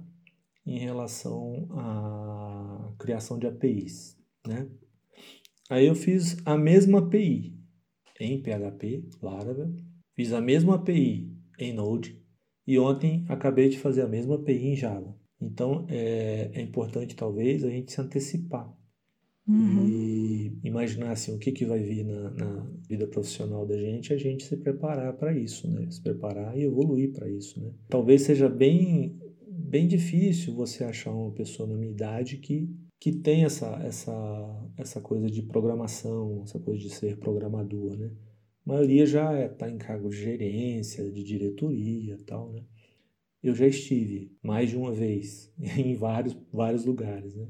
em 0.66 0.78
relação 0.78 1.66
à 1.70 2.92
criação 2.98 3.38
de 3.38 3.46
APIs. 3.46 4.16
Né? 4.46 4.68
Aí 5.70 5.86
eu 5.86 5.94
fiz 5.94 6.36
a 6.44 6.58
mesma 6.58 6.98
API 6.98 7.58
em 8.20 8.42
PHP, 8.42 9.08
Laravel, 9.22 9.74
fiz 10.14 10.32
a 10.32 10.40
mesma 10.40 10.74
API 10.74 11.32
em 11.58 11.72
Node 11.72 12.22
e 12.66 12.78
ontem 12.78 13.24
acabei 13.28 13.70
de 13.70 13.78
fazer 13.78 14.02
a 14.02 14.08
mesma 14.08 14.34
API 14.34 14.66
em 14.66 14.76
Java. 14.76 15.16
Então, 15.40 15.87
é, 15.88 16.51
é 16.53 16.61
importante, 16.61 17.14
talvez, 17.14 17.64
a 17.64 17.70
gente 17.70 17.92
se 17.92 18.01
antecipar 18.01 18.72
uhum. 19.48 19.88
e 19.88 20.59
imaginar 20.64 21.12
assim, 21.12 21.35
o 21.35 21.38
que, 21.38 21.53
que 21.53 21.64
vai 21.64 21.81
vir 21.81 22.05
na, 22.05 22.31
na, 22.31 22.70
vida 22.88 23.07
profissional 23.07 23.66
da 23.66 23.77
gente, 23.77 24.12
a 24.12 24.18
gente 24.18 24.44
se 24.44 24.57
preparar 24.57 25.12
para 25.14 25.37
isso, 25.37 25.70
né? 25.70 25.90
Se 25.90 26.03
preparar 26.03 26.57
e 26.59 26.64
evoluir 26.64 27.12
para 27.12 27.29
isso, 27.31 27.61
né? 27.61 27.72
Talvez 27.88 28.22
seja 28.22 28.48
bem, 28.48 29.16
bem 29.46 29.87
difícil 29.87 30.55
você 30.55 30.85
achar 30.85 31.12
uma 31.12 31.33
pessoa 31.33 31.68
na 31.68 31.77
minha 31.77 31.92
idade 31.92 32.38
que, 32.38 32.68
que 33.01 33.12
tem 33.12 33.44
essa, 33.44 33.66
essa, 33.85 34.70
essa 34.77 35.01
coisa 35.01 35.31
de 35.31 35.42
programação, 35.42 36.42
essa 36.42 36.59
coisa 36.59 36.81
de 36.81 36.90
ser 36.90 37.16
programador, 37.18 37.96
né? 37.96 38.11
A 38.66 38.72
maioria 38.72 39.07
já 39.07 39.46
está 39.46 39.70
em 39.70 39.79
cargo 39.79 40.11
de 40.11 40.16
gerência, 40.16 41.11
de 41.11 41.22
diretoria 41.22 42.18
tal, 42.27 42.53
né? 42.53 42.62
Eu 43.42 43.55
já 43.55 43.66
estive 43.66 44.33
mais 44.42 44.70
de 44.70 44.77
uma 44.77 44.92
vez 44.92 45.53
em 45.59 45.94
vários, 45.94 46.37
vários 46.53 46.85
lugares. 46.85 47.35
Né? 47.35 47.46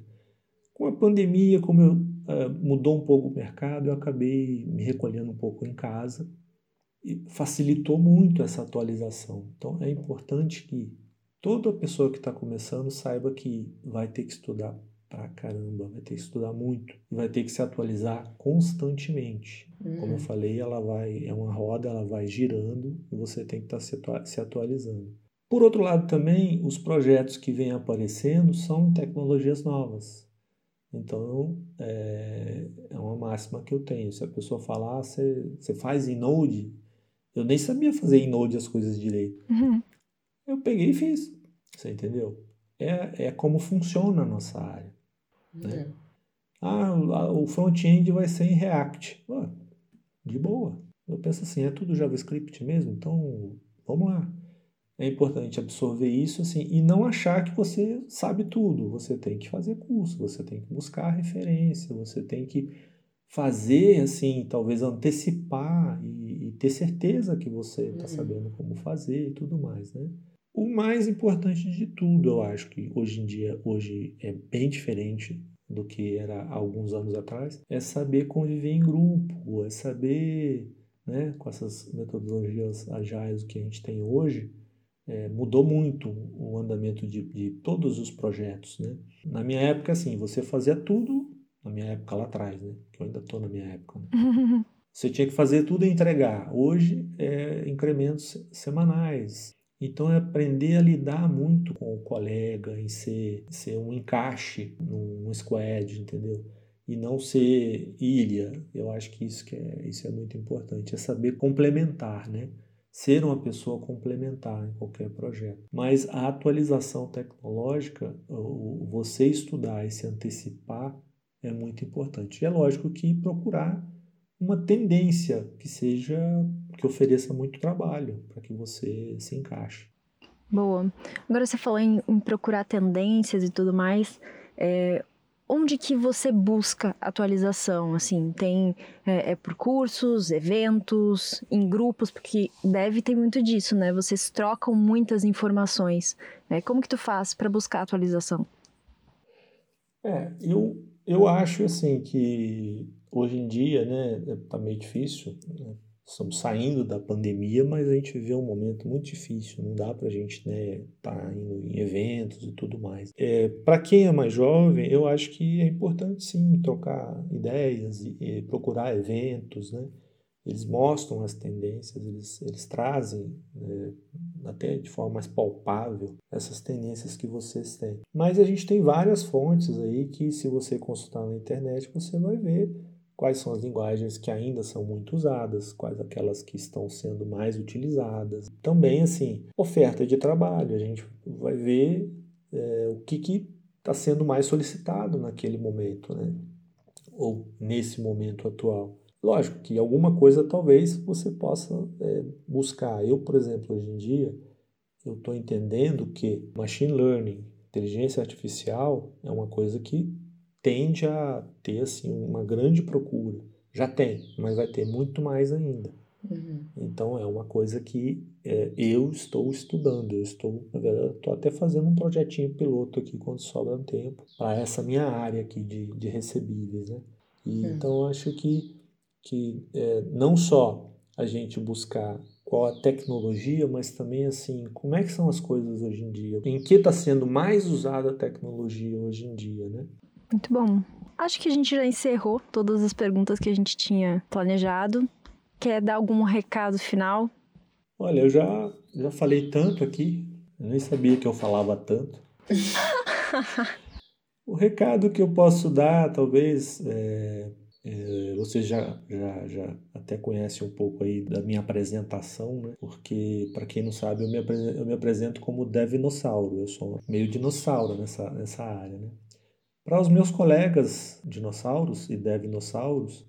Com 0.75 0.87
a 0.87 0.97
pandemia, 0.97 1.61
como 1.61 1.81
eu, 1.81 1.93
uh, 1.93 2.51
mudou 2.61 3.03
um 3.03 3.07
pouco 3.07 3.29
o 3.29 3.35
mercado, 3.35 3.89
eu 3.89 3.93
acabei 3.93 4.67
me 4.67 4.83
recolhendo 4.85 5.31
um 5.31 5.37
pouco 5.37 5.67
em 5.67 5.75
casa 5.75 6.31
e 7.05 7.25
facilitou 7.31 7.99
muito 7.99 8.43
essa 8.43 8.63
atualização. 8.63 9.53
Então 9.57 9.83
é 9.83 9.91
importante 9.91 10.67
que 10.67 10.93
toda 11.41 11.73
pessoa 11.73 12.11
que 12.11 12.19
está 12.19 12.33
começando 12.33 12.91
saiba 12.91 13.33
que 13.33 13.73
vai 13.83 14.09
ter 14.09 14.25
que 14.25 14.33
estudar 14.33 14.79
pra 15.09 15.29
caramba, 15.29 15.89
vai 15.89 16.03
ter 16.03 16.15
que 16.15 16.21
estudar 16.21 16.53
muito 16.53 16.95
e 17.11 17.15
vai 17.15 17.29
ter 17.29 17.43
que 17.43 17.51
se 17.51 17.63
atualizar 17.63 18.35
constantemente. 18.37 19.73
Uhum. 19.83 19.97
Como 19.97 20.13
eu 20.13 20.19
uhum. 20.19 20.19
falei, 20.19 20.61
ela 20.61 20.81
vai 20.81 21.25
é 21.25 21.33
uma 21.33 21.53
roda, 21.53 21.89
ela 21.89 22.05
vai 22.05 22.27
girando 22.27 23.01
e 23.11 23.17
você 23.17 23.45
tem 23.45 23.61
que 23.61 23.75
estar 23.75 24.13
tá 24.13 24.25
se 24.27 24.41
atualizando. 24.41 25.17
Por 25.49 25.63
outro 25.63 25.83
lado, 25.83 26.07
também, 26.07 26.61
os 26.63 26.77
projetos 26.77 27.39
que 27.39 27.51
vêm 27.51 27.71
aparecendo 27.71 28.53
são 28.53 28.93
tecnologias 28.93 29.65
novas. 29.65 30.29
Então, 30.93 31.57
é, 31.79 32.69
é 32.91 32.99
uma 32.99 33.17
máxima 33.17 33.63
que 33.63 33.73
eu 33.73 33.81
tenho. 33.81 34.13
Se 34.13 34.23
a 34.23 34.29
pessoa 34.29 34.61
falar, 34.61 34.99
ah, 34.99 35.03
você, 35.03 35.51
você 35.59 35.75
faz 35.75 36.07
em 36.07 36.17
Node, 36.17 36.75
eu 37.35 37.45
nem 37.45 37.57
sabia 37.57 37.93
fazer 37.93 38.19
em 38.19 38.29
Node 38.29 38.57
as 38.57 38.69
coisas 38.69 39.01
direito. 39.01 39.43
Uhum. 39.51 39.83
Eu 40.47 40.61
peguei 40.61 40.91
e 40.91 40.95
fiz. 40.95 41.33
Você 41.75 41.91
entendeu? 41.93 42.45
É, 42.79 43.27
é 43.27 43.33
como 43.33 43.59
funciona 43.59 44.23
a 44.23 44.27
nossa 44.27 44.61
área. 44.61 44.93
Né? 45.53 45.87
Uhum. 45.87 45.93
Ah, 46.61 47.33
o 47.33 47.47
front-end 47.47 48.11
vai 48.13 48.29
ser 48.29 48.45
em 48.45 48.55
React. 48.55 49.25
Ah, 49.31 49.49
de 50.27 50.39
boa. 50.39 50.79
Eu 51.07 51.19
penso 51.19 51.43
assim, 51.43 51.65
é 51.65 51.71
tudo 51.71 51.95
JavaScript 51.95 52.63
mesmo? 52.63 52.93
Então, 52.93 53.57
vamos 53.87 54.09
lá 54.09 54.31
é 54.99 55.07
importante 55.07 55.61
absorver 55.61 56.09
isso 56.09 56.43
assim 56.43 56.67
e 56.71 56.83
não 56.83 57.05
achar 57.05 57.45
que 57.45 57.55
você 57.55 58.03
sabe 58.09 58.45
tudo. 58.45 58.91
Você 58.91 59.17
tem 59.17 59.39
que 59.39 59.49
fazer 59.49 59.77
curso, 59.77 60.19
você 60.19 60.43
tem 60.43 60.61
que 60.61 60.75
buscar 60.75 61.11
referência, 61.11 61.95
você 61.95 62.21
tem 62.21 62.45
que 62.45 62.71
fazer 63.29 64.01
assim, 64.01 64.47
talvez 64.49 64.83
antecipar 64.83 66.03
e, 66.03 66.49
e 66.49 66.53
ter 66.53 66.71
certeza 66.71 67.37
que 67.37 67.49
você 67.49 67.91
está 67.91 68.03
uhum. 68.03 68.09
sabendo 68.09 68.51
como 68.51 68.75
fazer 68.75 69.29
e 69.29 69.33
tudo 69.33 69.59
mais, 69.59 69.93
né? 69.95 70.11
O 70.53 70.69
mais 70.69 71.07
importante 71.07 71.71
de 71.71 71.87
tudo, 71.87 72.31
eu 72.31 72.43
acho 72.43 72.69
que 72.71 72.91
hoje 72.93 73.21
em 73.21 73.27
dia, 73.27 73.61
hoje 73.65 74.17
é 74.21 74.33
bem 74.33 74.69
diferente 74.69 75.41
do 75.69 75.85
que 75.85 76.17
era 76.17 76.43
há 76.43 76.55
alguns 76.55 76.95
anos 76.95 77.15
atrás, 77.15 77.63
é 77.69 77.79
saber 77.79 78.27
conviver 78.27 78.73
em 78.73 78.81
grupo, 78.81 79.63
é 79.63 79.71
saber, 79.71 80.69
né, 81.07 81.35
com 81.39 81.49
essas 81.49 81.93
metodologias 81.93 82.89
agiles 82.91 83.45
que 83.45 83.59
a 83.59 83.63
gente 83.63 83.83
tem 83.83 84.03
hoje, 84.03 84.51
é, 85.09 85.29
mudou 85.29 85.65
muito 85.65 86.11
o 86.37 86.59
andamento 86.59 87.07
de, 87.07 87.23
de, 87.23 87.51
todos 87.63 87.99
os 87.99 88.11
projetos, 88.11 88.79
né? 88.79 88.97
Na 89.25 89.43
minha 89.43 89.61
época, 89.61 89.93
assim, 89.93 90.17
você 90.17 90.43
fazia 90.43 90.77
tudo, 90.77 91.31
na 91.65 91.71
minha 91.71 91.87
época 91.87 92.15
lá 92.15 92.25
atrás, 92.25 92.61
né? 92.61 92.75
Que 92.93 93.03
eu 93.03 93.07
ainda 93.07 93.19
estou 93.21 93.41
na 93.41 93.49
minha 93.49 93.65
época, 93.65 93.99
né? 93.99 94.09
Você 94.91 95.11
tinha 95.11 95.29
que 95.29 95.33
fazer 95.33 95.63
tudo 95.63 95.85
e 95.85 95.91
entregar. 95.91 96.53
Hoje 96.53 97.09
é 97.17 97.69
incrementos 97.69 98.37
semanais. 98.51 99.55
Então 99.81 100.11
é 100.11 100.17
aprender 100.17 100.77
a 100.77 100.81
lidar 100.81 101.33
muito 101.33 101.73
com 101.73 101.95
o 101.95 102.01
colega, 102.01 102.81
em 102.81 102.89
ser, 102.89 103.45
ser 103.49 103.77
um 103.77 103.93
encaixe 103.93 104.75
num 104.81 105.33
squad, 105.33 106.01
entendeu? 106.01 106.45
E 106.87 106.97
não 106.97 107.17
ser 107.21 107.95
ilha. 108.01 108.53
Eu 108.75 108.91
acho 108.91 109.13
que 109.13 109.25
isso, 109.25 109.45
que 109.45 109.55
é, 109.55 109.87
isso 109.87 110.05
é 110.05 110.11
muito 110.11 110.37
importante, 110.37 110.97
é 110.97 110.99
saber 110.99 111.37
complementar, 111.37 112.29
né? 112.29 112.49
Ser 112.91 113.25
uma 113.25 113.41
pessoa 113.41 113.81
complementar 113.81 114.69
em 114.69 114.73
qualquer 114.75 115.11
projeto. 115.11 115.65
Mas 115.73 116.09
a 116.09 116.29
atualização 116.29 117.07
tecnológica, 117.07 118.17
você 118.91 119.27
estudar 119.27 119.87
e 119.87 119.91
se 119.91 120.07
antecipar 120.07 120.97
é 121.43 121.53
muito 121.53 121.85
importante. 121.85 122.43
E 122.43 122.47
é 122.47 122.51
lógico 122.51 122.91
que 122.91 123.15
procurar 123.15 123.87
uma 124.41 124.57
tendência 124.57 125.51
que 125.59 125.69
seja 125.69 126.19
que 126.77 126.87
ofereça 126.87 127.35
muito 127.35 127.61
trabalho 127.61 128.25
para 128.29 128.41
que 128.41 128.53
você 128.53 129.17
se 129.19 129.37
encaixe. 129.37 129.89
Boa. 130.51 130.91
Agora 131.29 131.45
você 131.45 131.59
falou 131.59 131.79
em, 131.79 132.01
em 132.09 132.21
procurar 132.21 132.65
tendências 132.65 133.45
e 133.45 133.51
tudo 133.51 133.73
mais. 133.73 134.21
É, 134.57 135.05
onde 135.49 135.79
que 135.79 135.97
você 135.97 136.31
busca 136.31 136.95
atualização? 137.01 137.95
Assim, 137.95 138.33
tem 138.33 138.77
é, 139.07 139.33
é, 139.33 139.37
por 139.37 139.55
cursos, 139.55 140.31
eventos, 140.31 141.43
em 141.51 141.69
grupos, 141.69 142.11
porque 142.11 142.51
deve 142.63 143.01
ter 143.01 143.17
muito 143.17 143.43
disso, 143.43 143.75
né? 143.75 143.93
Vocês 143.93 144.31
trocam 144.31 144.75
muitas 144.75 145.25
informações. 145.25 146.17
Né? 146.51 146.61
Como 146.61 146.81
que 146.81 146.89
tu 146.89 146.99
faz 146.99 147.33
para 147.33 147.49
buscar 147.49 147.83
atualização? 147.83 148.47
É, 150.05 150.31
eu, 150.41 150.85
eu 151.07 151.27
acho 151.27 151.65
assim 151.65 152.01
que 152.01 152.89
hoje 153.11 153.37
em 153.37 153.49
dia, 153.49 153.85
né, 153.85 154.37
tá 154.49 154.59
meio 154.59 154.79
difícil. 154.79 155.37
Né? 155.49 155.75
Estamos 156.09 156.39
saindo 156.39 156.85
da 156.85 156.99
pandemia, 156.99 157.63
mas 157.63 157.87
a 157.87 157.95
gente 157.95 158.19
vê 158.19 158.35
um 158.35 158.41
momento 158.41 158.89
muito 158.89 159.05
difícil. 159.05 159.63
Não 159.63 159.75
dá 159.75 159.93
para 159.93 160.09
a 160.09 160.11
gente 160.11 160.49
né, 160.49 160.81
tá 161.03 161.33
indo 161.37 161.67
em 161.67 161.79
eventos 161.81 162.43
e 162.43 162.53
tudo 162.53 162.79
mais. 162.79 163.13
É, 163.15 163.51
para 163.51 163.79
quem 163.79 164.07
é 164.07 164.13
mais 164.13 164.33
jovem, 164.33 164.91
eu 164.91 165.07
acho 165.07 165.31
que 165.31 165.61
é 165.61 165.67
importante 165.67 166.25
sim 166.25 166.63
trocar 166.63 167.23
ideias 167.31 168.01
e, 168.01 168.17
e 168.21 168.43
procurar 168.43 168.97
eventos, 168.97 169.71
né? 169.71 169.87
Eles 170.47 170.65
mostram 170.65 171.23
as 171.23 171.35
tendências, 171.35 171.95
eles, 171.95 172.41
eles 172.41 172.65
trazem 172.65 173.37
né, 173.55 173.93
até 174.47 174.79
de 174.79 174.89
forma 174.89 175.15
mais 175.15 175.27
palpável 175.27 176.17
essas 176.33 176.59
tendências 176.63 177.19
que 177.19 177.27
vocês 177.27 177.77
têm. 177.77 178.01
Mas 178.15 178.39
a 178.39 178.45
gente 178.45 178.65
tem 178.65 178.81
várias 178.81 179.25
fontes 179.25 179.79
aí 179.79 180.07
que, 180.07 180.33
se 180.33 180.49
você 180.49 180.79
consultar 180.79 181.27
na 181.27 181.37
internet, 181.37 181.91
você 181.93 182.19
vai 182.19 182.39
ver 182.39 182.75
quais 183.19 183.39
são 183.39 183.53
as 183.53 183.65
linguagens 183.65 184.17
que 184.17 184.31
ainda 184.31 184.63
são 184.63 184.85
muito 184.85 185.17
usadas, 185.17 185.73
quais 185.73 186.01
aquelas 186.01 186.41
que 186.41 186.55
estão 186.55 186.89
sendo 186.89 187.27
mais 187.27 187.59
utilizadas. 187.59 188.49
Também, 188.63 189.03
assim, 189.03 189.45
oferta 189.57 190.07
de 190.07 190.17
trabalho, 190.17 190.73
a 190.73 190.79
gente 190.79 191.05
vai 191.27 191.57
ver 191.57 192.15
é, 192.53 192.89
o 192.93 193.01
que 193.01 193.45
está 193.79 193.93
sendo 193.93 194.25
mais 194.25 194.47
solicitado 194.47 195.19
naquele 195.19 195.59
momento, 195.59 196.15
né? 196.15 196.33
ou 197.13 197.49
nesse 197.59 198.01
momento 198.01 198.47
atual. 198.47 198.97
Lógico 199.21 199.59
que 199.63 199.77
alguma 199.77 200.17
coisa 200.17 200.45
talvez 200.45 200.97
você 200.97 201.33
possa 201.33 201.75
é, 202.01 202.25
buscar. 202.47 203.05
Eu, 203.05 203.19
por 203.19 203.35
exemplo, 203.35 203.75
hoje 203.75 203.91
em 203.91 203.97
dia, 203.97 204.33
eu 205.05 205.15
estou 205.15 205.35
entendendo 205.35 206.07
que 206.07 206.49
machine 206.57 206.93
learning, 206.93 207.45
inteligência 207.67 208.21
artificial, 208.21 209.13
é 209.25 209.31
uma 209.33 209.49
coisa 209.49 209.81
que 209.81 210.09
tende 210.63 211.07
a 211.07 211.47
ter 211.63 211.81
assim 211.81 212.13
uma 212.13 212.45
grande 212.45 212.83
procura. 212.83 213.39
Já 213.73 213.87
tem, 213.87 214.35
mas 214.39 214.57
vai 214.57 214.67
ter 214.67 214.87
muito 214.87 215.23
mais 215.23 215.53
ainda. 215.53 215.91
Uhum. 216.29 216.65
Então 216.77 217.19
é 217.19 217.25
uma 217.25 217.45
coisa 217.45 217.81
que 217.81 218.27
é, 218.45 218.73
eu 218.77 219.11
estou 219.11 219.51
estudando. 219.51 220.13
Eu 220.13 220.23
estou, 220.23 220.69
na 220.73 220.81
verdade, 220.81 221.15
estou 221.15 221.33
até 221.33 221.51
fazendo 221.51 221.87
um 221.87 221.95
projetinho 221.95 222.55
piloto 222.55 222.99
aqui 222.99 223.17
quando 223.17 223.41
sobra 223.41 223.77
um 223.77 223.85
tempo 223.85 224.25
para 224.37 224.59
essa 224.59 224.83
minha 224.83 225.07
área 225.07 225.43
aqui 225.43 225.63
de, 225.63 225.87
de 225.95 226.09
recebíveis, 226.09 226.91
né? 226.91 227.01
E, 227.47 227.65
uhum. 227.65 227.75
Então 227.75 228.07
acho 228.07 228.33
que 228.35 228.77
que 229.23 229.67
é, 229.75 230.03
não 230.13 230.37
só 230.37 230.91
a 231.17 231.27
gente 231.27 231.61
buscar 231.61 232.19
qual 232.45 232.67
a 232.67 232.81
tecnologia, 232.81 233.67
mas 233.67 233.91
também 233.91 234.25
assim, 234.25 234.65
como 234.73 234.95
é 234.95 235.03
que 235.03 235.13
são 235.13 235.29
as 235.29 235.39
coisas 235.39 235.83
hoje 235.83 236.03
em 236.03 236.11
dia? 236.11 236.41
Em 236.45 236.63
que 236.63 236.75
está 236.75 236.91
sendo 236.93 237.27
mais 237.27 237.67
usada 237.67 238.11
a 238.11 238.15
tecnologia 238.15 238.99
hoje 238.99 239.27
em 239.27 239.35
dia, 239.35 239.69
né? 239.69 239.87
Muito 240.31 240.53
bom. 240.53 240.83
Acho 241.17 241.41
que 241.41 241.49
a 241.49 241.53
gente 241.53 241.75
já 241.75 241.85
encerrou 241.85 242.41
todas 242.53 242.83
as 242.83 242.93
perguntas 242.93 243.39
que 243.39 243.49
a 243.49 243.55
gente 243.57 243.77
tinha 243.77 244.23
planejado. 244.31 245.09
Quer 245.59 245.83
dar 245.83 245.97
algum 245.97 246.23
recado 246.23 246.79
final? 246.79 247.29
Olha, 247.99 248.21
eu 248.21 248.31
já, 248.31 248.73
já 248.95 249.11
falei 249.11 249.51
tanto 249.51 249.83
aqui, 249.83 250.25
eu 250.61 250.69
nem 250.69 250.79
sabia 250.79 251.17
que 251.17 251.27
eu 251.27 251.33
falava 251.33 251.77
tanto. 251.77 252.21
o 254.47 254.55
recado 254.55 255.11
que 255.11 255.21
eu 255.21 255.33
posso 255.33 255.69
dar, 255.69 256.13
talvez, 256.13 256.81
é, 256.87 257.51
é, 257.85 258.35
você 258.37 258.63
já, 258.63 259.01
já, 259.09 259.49
já 259.49 259.77
até 259.93 260.17
conhece 260.17 260.63
um 260.63 260.71
pouco 260.71 261.03
aí 261.03 261.23
da 261.23 261.43
minha 261.43 261.59
apresentação, 261.59 262.61
né? 262.63 262.75
Porque, 262.79 263.51
para 263.53 263.67
quem 263.67 263.83
não 263.83 263.91
sabe, 263.91 264.23
eu 264.23 264.31
me, 264.31 264.39
apresento, 264.39 264.79
eu 264.79 264.87
me 264.87 264.93
apresento 264.93 265.41
como 265.41 265.67
Devinossauro. 265.67 266.61
Eu 266.61 266.69
sou 266.69 267.01
meio 267.09 267.29
dinossauro 267.29 267.99
nessa, 267.99 268.31
nessa 268.31 268.63
área, 268.63 268.97
né? 268.97 269.11
Para 269.89 270.03
os 270.03 270.09
meus 270.11 270.31
colegas 270.31 271.19
dinossauros 271.25 272.11
e 272.11 272.17
devinossauros, 272.19 273.27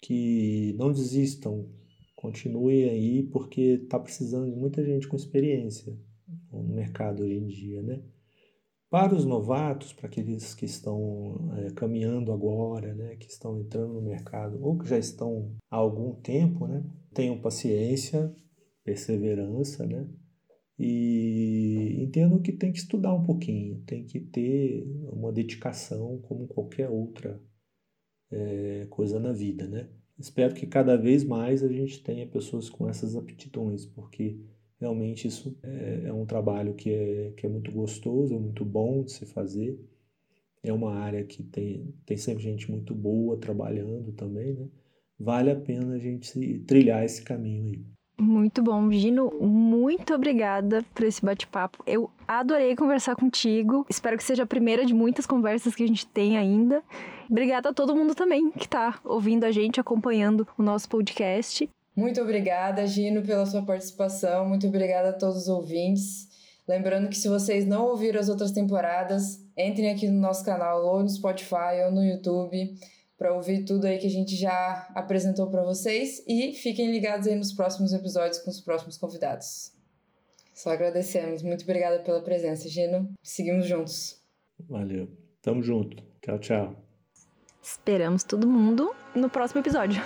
que 0.00 0.74
não 0.78 0.90
desistam, 0.90 1.68
continuem 2.16 2.88
aí, 2.88 3.22
porque 3.24 3.82
está 3.82 3.98
precisando 4.00 4.50
de 4.50 4.56
muita 4.56 4.82
gente 4.82 5.06
com 5.06 5.14
experiência 5.14 5.94
no 6.50 6.62
mercado 6.74 7.22
hoje 7.22 7.34
em 7.34 7.46
dia, 7.46 7.82
né? 7.82 8.02
Para 8.88 9.14
os 9.14 9.26
novatos, 9.26 9.92
para 9.92 10.06
aqueles 10.06 10.54
que 10.54 10.64
estão 10.64 11.50
é, 11.58 11.70
caminhando 11.72 12.32
agora, 12.32 12.94
né, 12.94 13.16
que 13.16 13.30
estão 13.30 13.60
entrando 13.60 13.92
no 13.92 14.00
mercado 14.00 14.58
ou 14.64 14.78
que 14.78 14.88
já 14.88 14.96
estão 14.96 15.54
há 15.70 15.76
algum 15.76 16.14
tempo, 16.14 16.66
né, 16.66 16.82
tenham 17.12 17.42
paciência, 17.42 18.34
perseverança, 18.82 19.84
né, 19.84 20.08
e 20.78 21.96
entendo 22.02 22.40
que 22.40 22.52
tem 22.52 22.70
que 22.72 22.78
estudar 22.78 23.12
um 23.12 23.24
pouquinho, 23.24 23.82
tem 23.84 24.04
que 24.04 24.20
ter 24.20 24.86
uma 25.12 25.32
dedicação 25.32 26.18
como 26.22 26.46
qualquer 26.46 26.88
outra 26.88 27.42
é, 28.30 28.86
coisa 28.88 29.18
na 29.18 29.32
vida, 29.32 29.66
né? 29.66 29.88
Espero 30.18 30.54
que 30.54 30.66
cada 30.66 30.96
vez 30.96 31.24
mais 31.24 31.62
a 31.62 31.68
gente 31.68 32.02
tenha 32.02 32.26
pessoas 32.26 32.70
com 32.70 32.88
essas 32.88 33.16
aptidões, 33.16 33.86
porque 33.86 34.38
realmente 34.80 35.26
isso 35.26 35.56
é, 35.62 36.02
é 36.06 36.12
um 36.12 36.26
trabalho 36.26 36.74
que 36.74 36.90
é, 36.90 37.32
que 37.36 37.46
é 37.46 37.48
muito 37.48 37.72
gostoso, 37.72 38.34
é 38.34 38.38
muito 38.38 38.64
bom 38.64 39.02
de 39.02 39.12
se 39.12 39.26
fazer. 39.26 39.78
É 40.62 40.72
uma 40.72 40.94
área 40.94 41.24
que 41.24 41.42
tem, 41.42 41.94
tem 42.04 42.16
sempre 42.16 42.42
gente 42.42 42.70
muito 42.70 42.94
boa 42.94 43.38
trabalhando 43.38 44.12
também, 44.12 44.54
né? 44.54 44.68
Vale 45.18 45.50
a 45.50 45.56
pena 45.56 45.94
a 45.94 45.98
gente 45.98 46.60
trilhar 46.60 47.04
esse 47.04 47.22
caminho 47.22 47.64
aí. 47.64 47.97
Muito 48.20 48.60
bom, 48.62 48.90
Gino. 48.90 49.32
Muito 49.40 50.12
obrigada 50.12 50.84
por 50.92 51.04
esse 51.04 51.24
bate-papo. 51.24 51.84
Eu 51.86 52.10
adorei 52.26 52.74
conversar 52.74 53.14
contigo. 53.14 53.86
Espero 53.88 54.16
que 54.16 54.24
seja 54.24 54.42
a 54.42 54.46
primeira 54.46 54.84
de 54.84 54.92
muitas 54.92 55.24
conversas 55.24 55.74
que 55.74 55.84
a 55.84 55.86
gente 55.86 56.04
tem 56.04 56.36
ainda. 56.36 56.82
Obrigada 57.30 57.68
a 57.68 57.72
todo 57.72 57.94
mundo 57.94 58.16
também 58.16 58.50
que 58.50 58.64
está 58.64 58.98
ouvindo 59.04 59.44
a 59.44 59.52
gente, 59.52 59.78
acompanhando 59.78 60.46
o 60.58 60.62
nosso 60.64 60.88
podcast. 60.88 61.70
Muito 61.94 62.20
obrigada, 62.20 62.86
Gino, 62.86 63.22
pela 63.22 63.46
sua 63.46 63.62
participação. 63.62 64.48
Muito 64.48 64.66
obrigada 64.66 65.10
a 65.10 65.12
todos 65.12 65.42
os 65.42 65.48
ouvintes. 65.48 66.26
Lembrando 66.66 67.08
que 67.08 67.16
se 67.16 67.28
vocês 67.28 67.66
não 67.66 67.86
ouviram 67.86 68.18
as 68.18 68.28
outras 68.28 68.50
temporadas, 68.50 69.40
entrem 69.56 69.90
aqui 69.90 70.08
no 70.08 70.20
nosso 70.20 70.44
canal, 70.44 70.84
ou 70.84 71.02
no 71.02 71.08
Spotify 71.08 71.84
ou 71.86 71.92
no 71.92 72.04
YouTube 72.04 72.76
para 73.18 73.34
ouvir 73.34 73.64
tudo 73.64 73.86
aí 73.86 73.98
que 73.98 74.06
a 74.06 74.10
gente 74.10 74.36
já 74.36 74.88
apresentou 74.94 75.50
para 75.50 75.64
vocês 75.64 76.22
e 76.26 76.54
fiquem 76.54 76.92
ligados 76.92 77.26
aí 77.26 77.34
nos 77.34 77.52
próximos 77.52 77.92
episódios 77.92 78.38
com 78.38 78.50
os 78.50 78.60
próximos 78.60 78.96
convidados. 78.96 79.72
Só 80.54 80.70
agradecemos. 80.70 81.42
Muito 81.42 81.64
obrigada 81.64 81.98
pela 82.00 82.22
presença, 82.22 82.68
Gino. 82.68 83.12
Seguimos 83.22 83.66
juntos. 83.66 84.20
Valeu. 84.68 85.08
Tamo 85.42 85.62
junto. 85.62 86.02
Tchau, 86.22 86.38
tchau. 86.38 86.76
Esperamos 87.62 88.22
todo 88.22 88.48
mundo 88.48 88.94
no 89.14 89.28
próximo 89.28 89.60
episódio. 89.60 90.00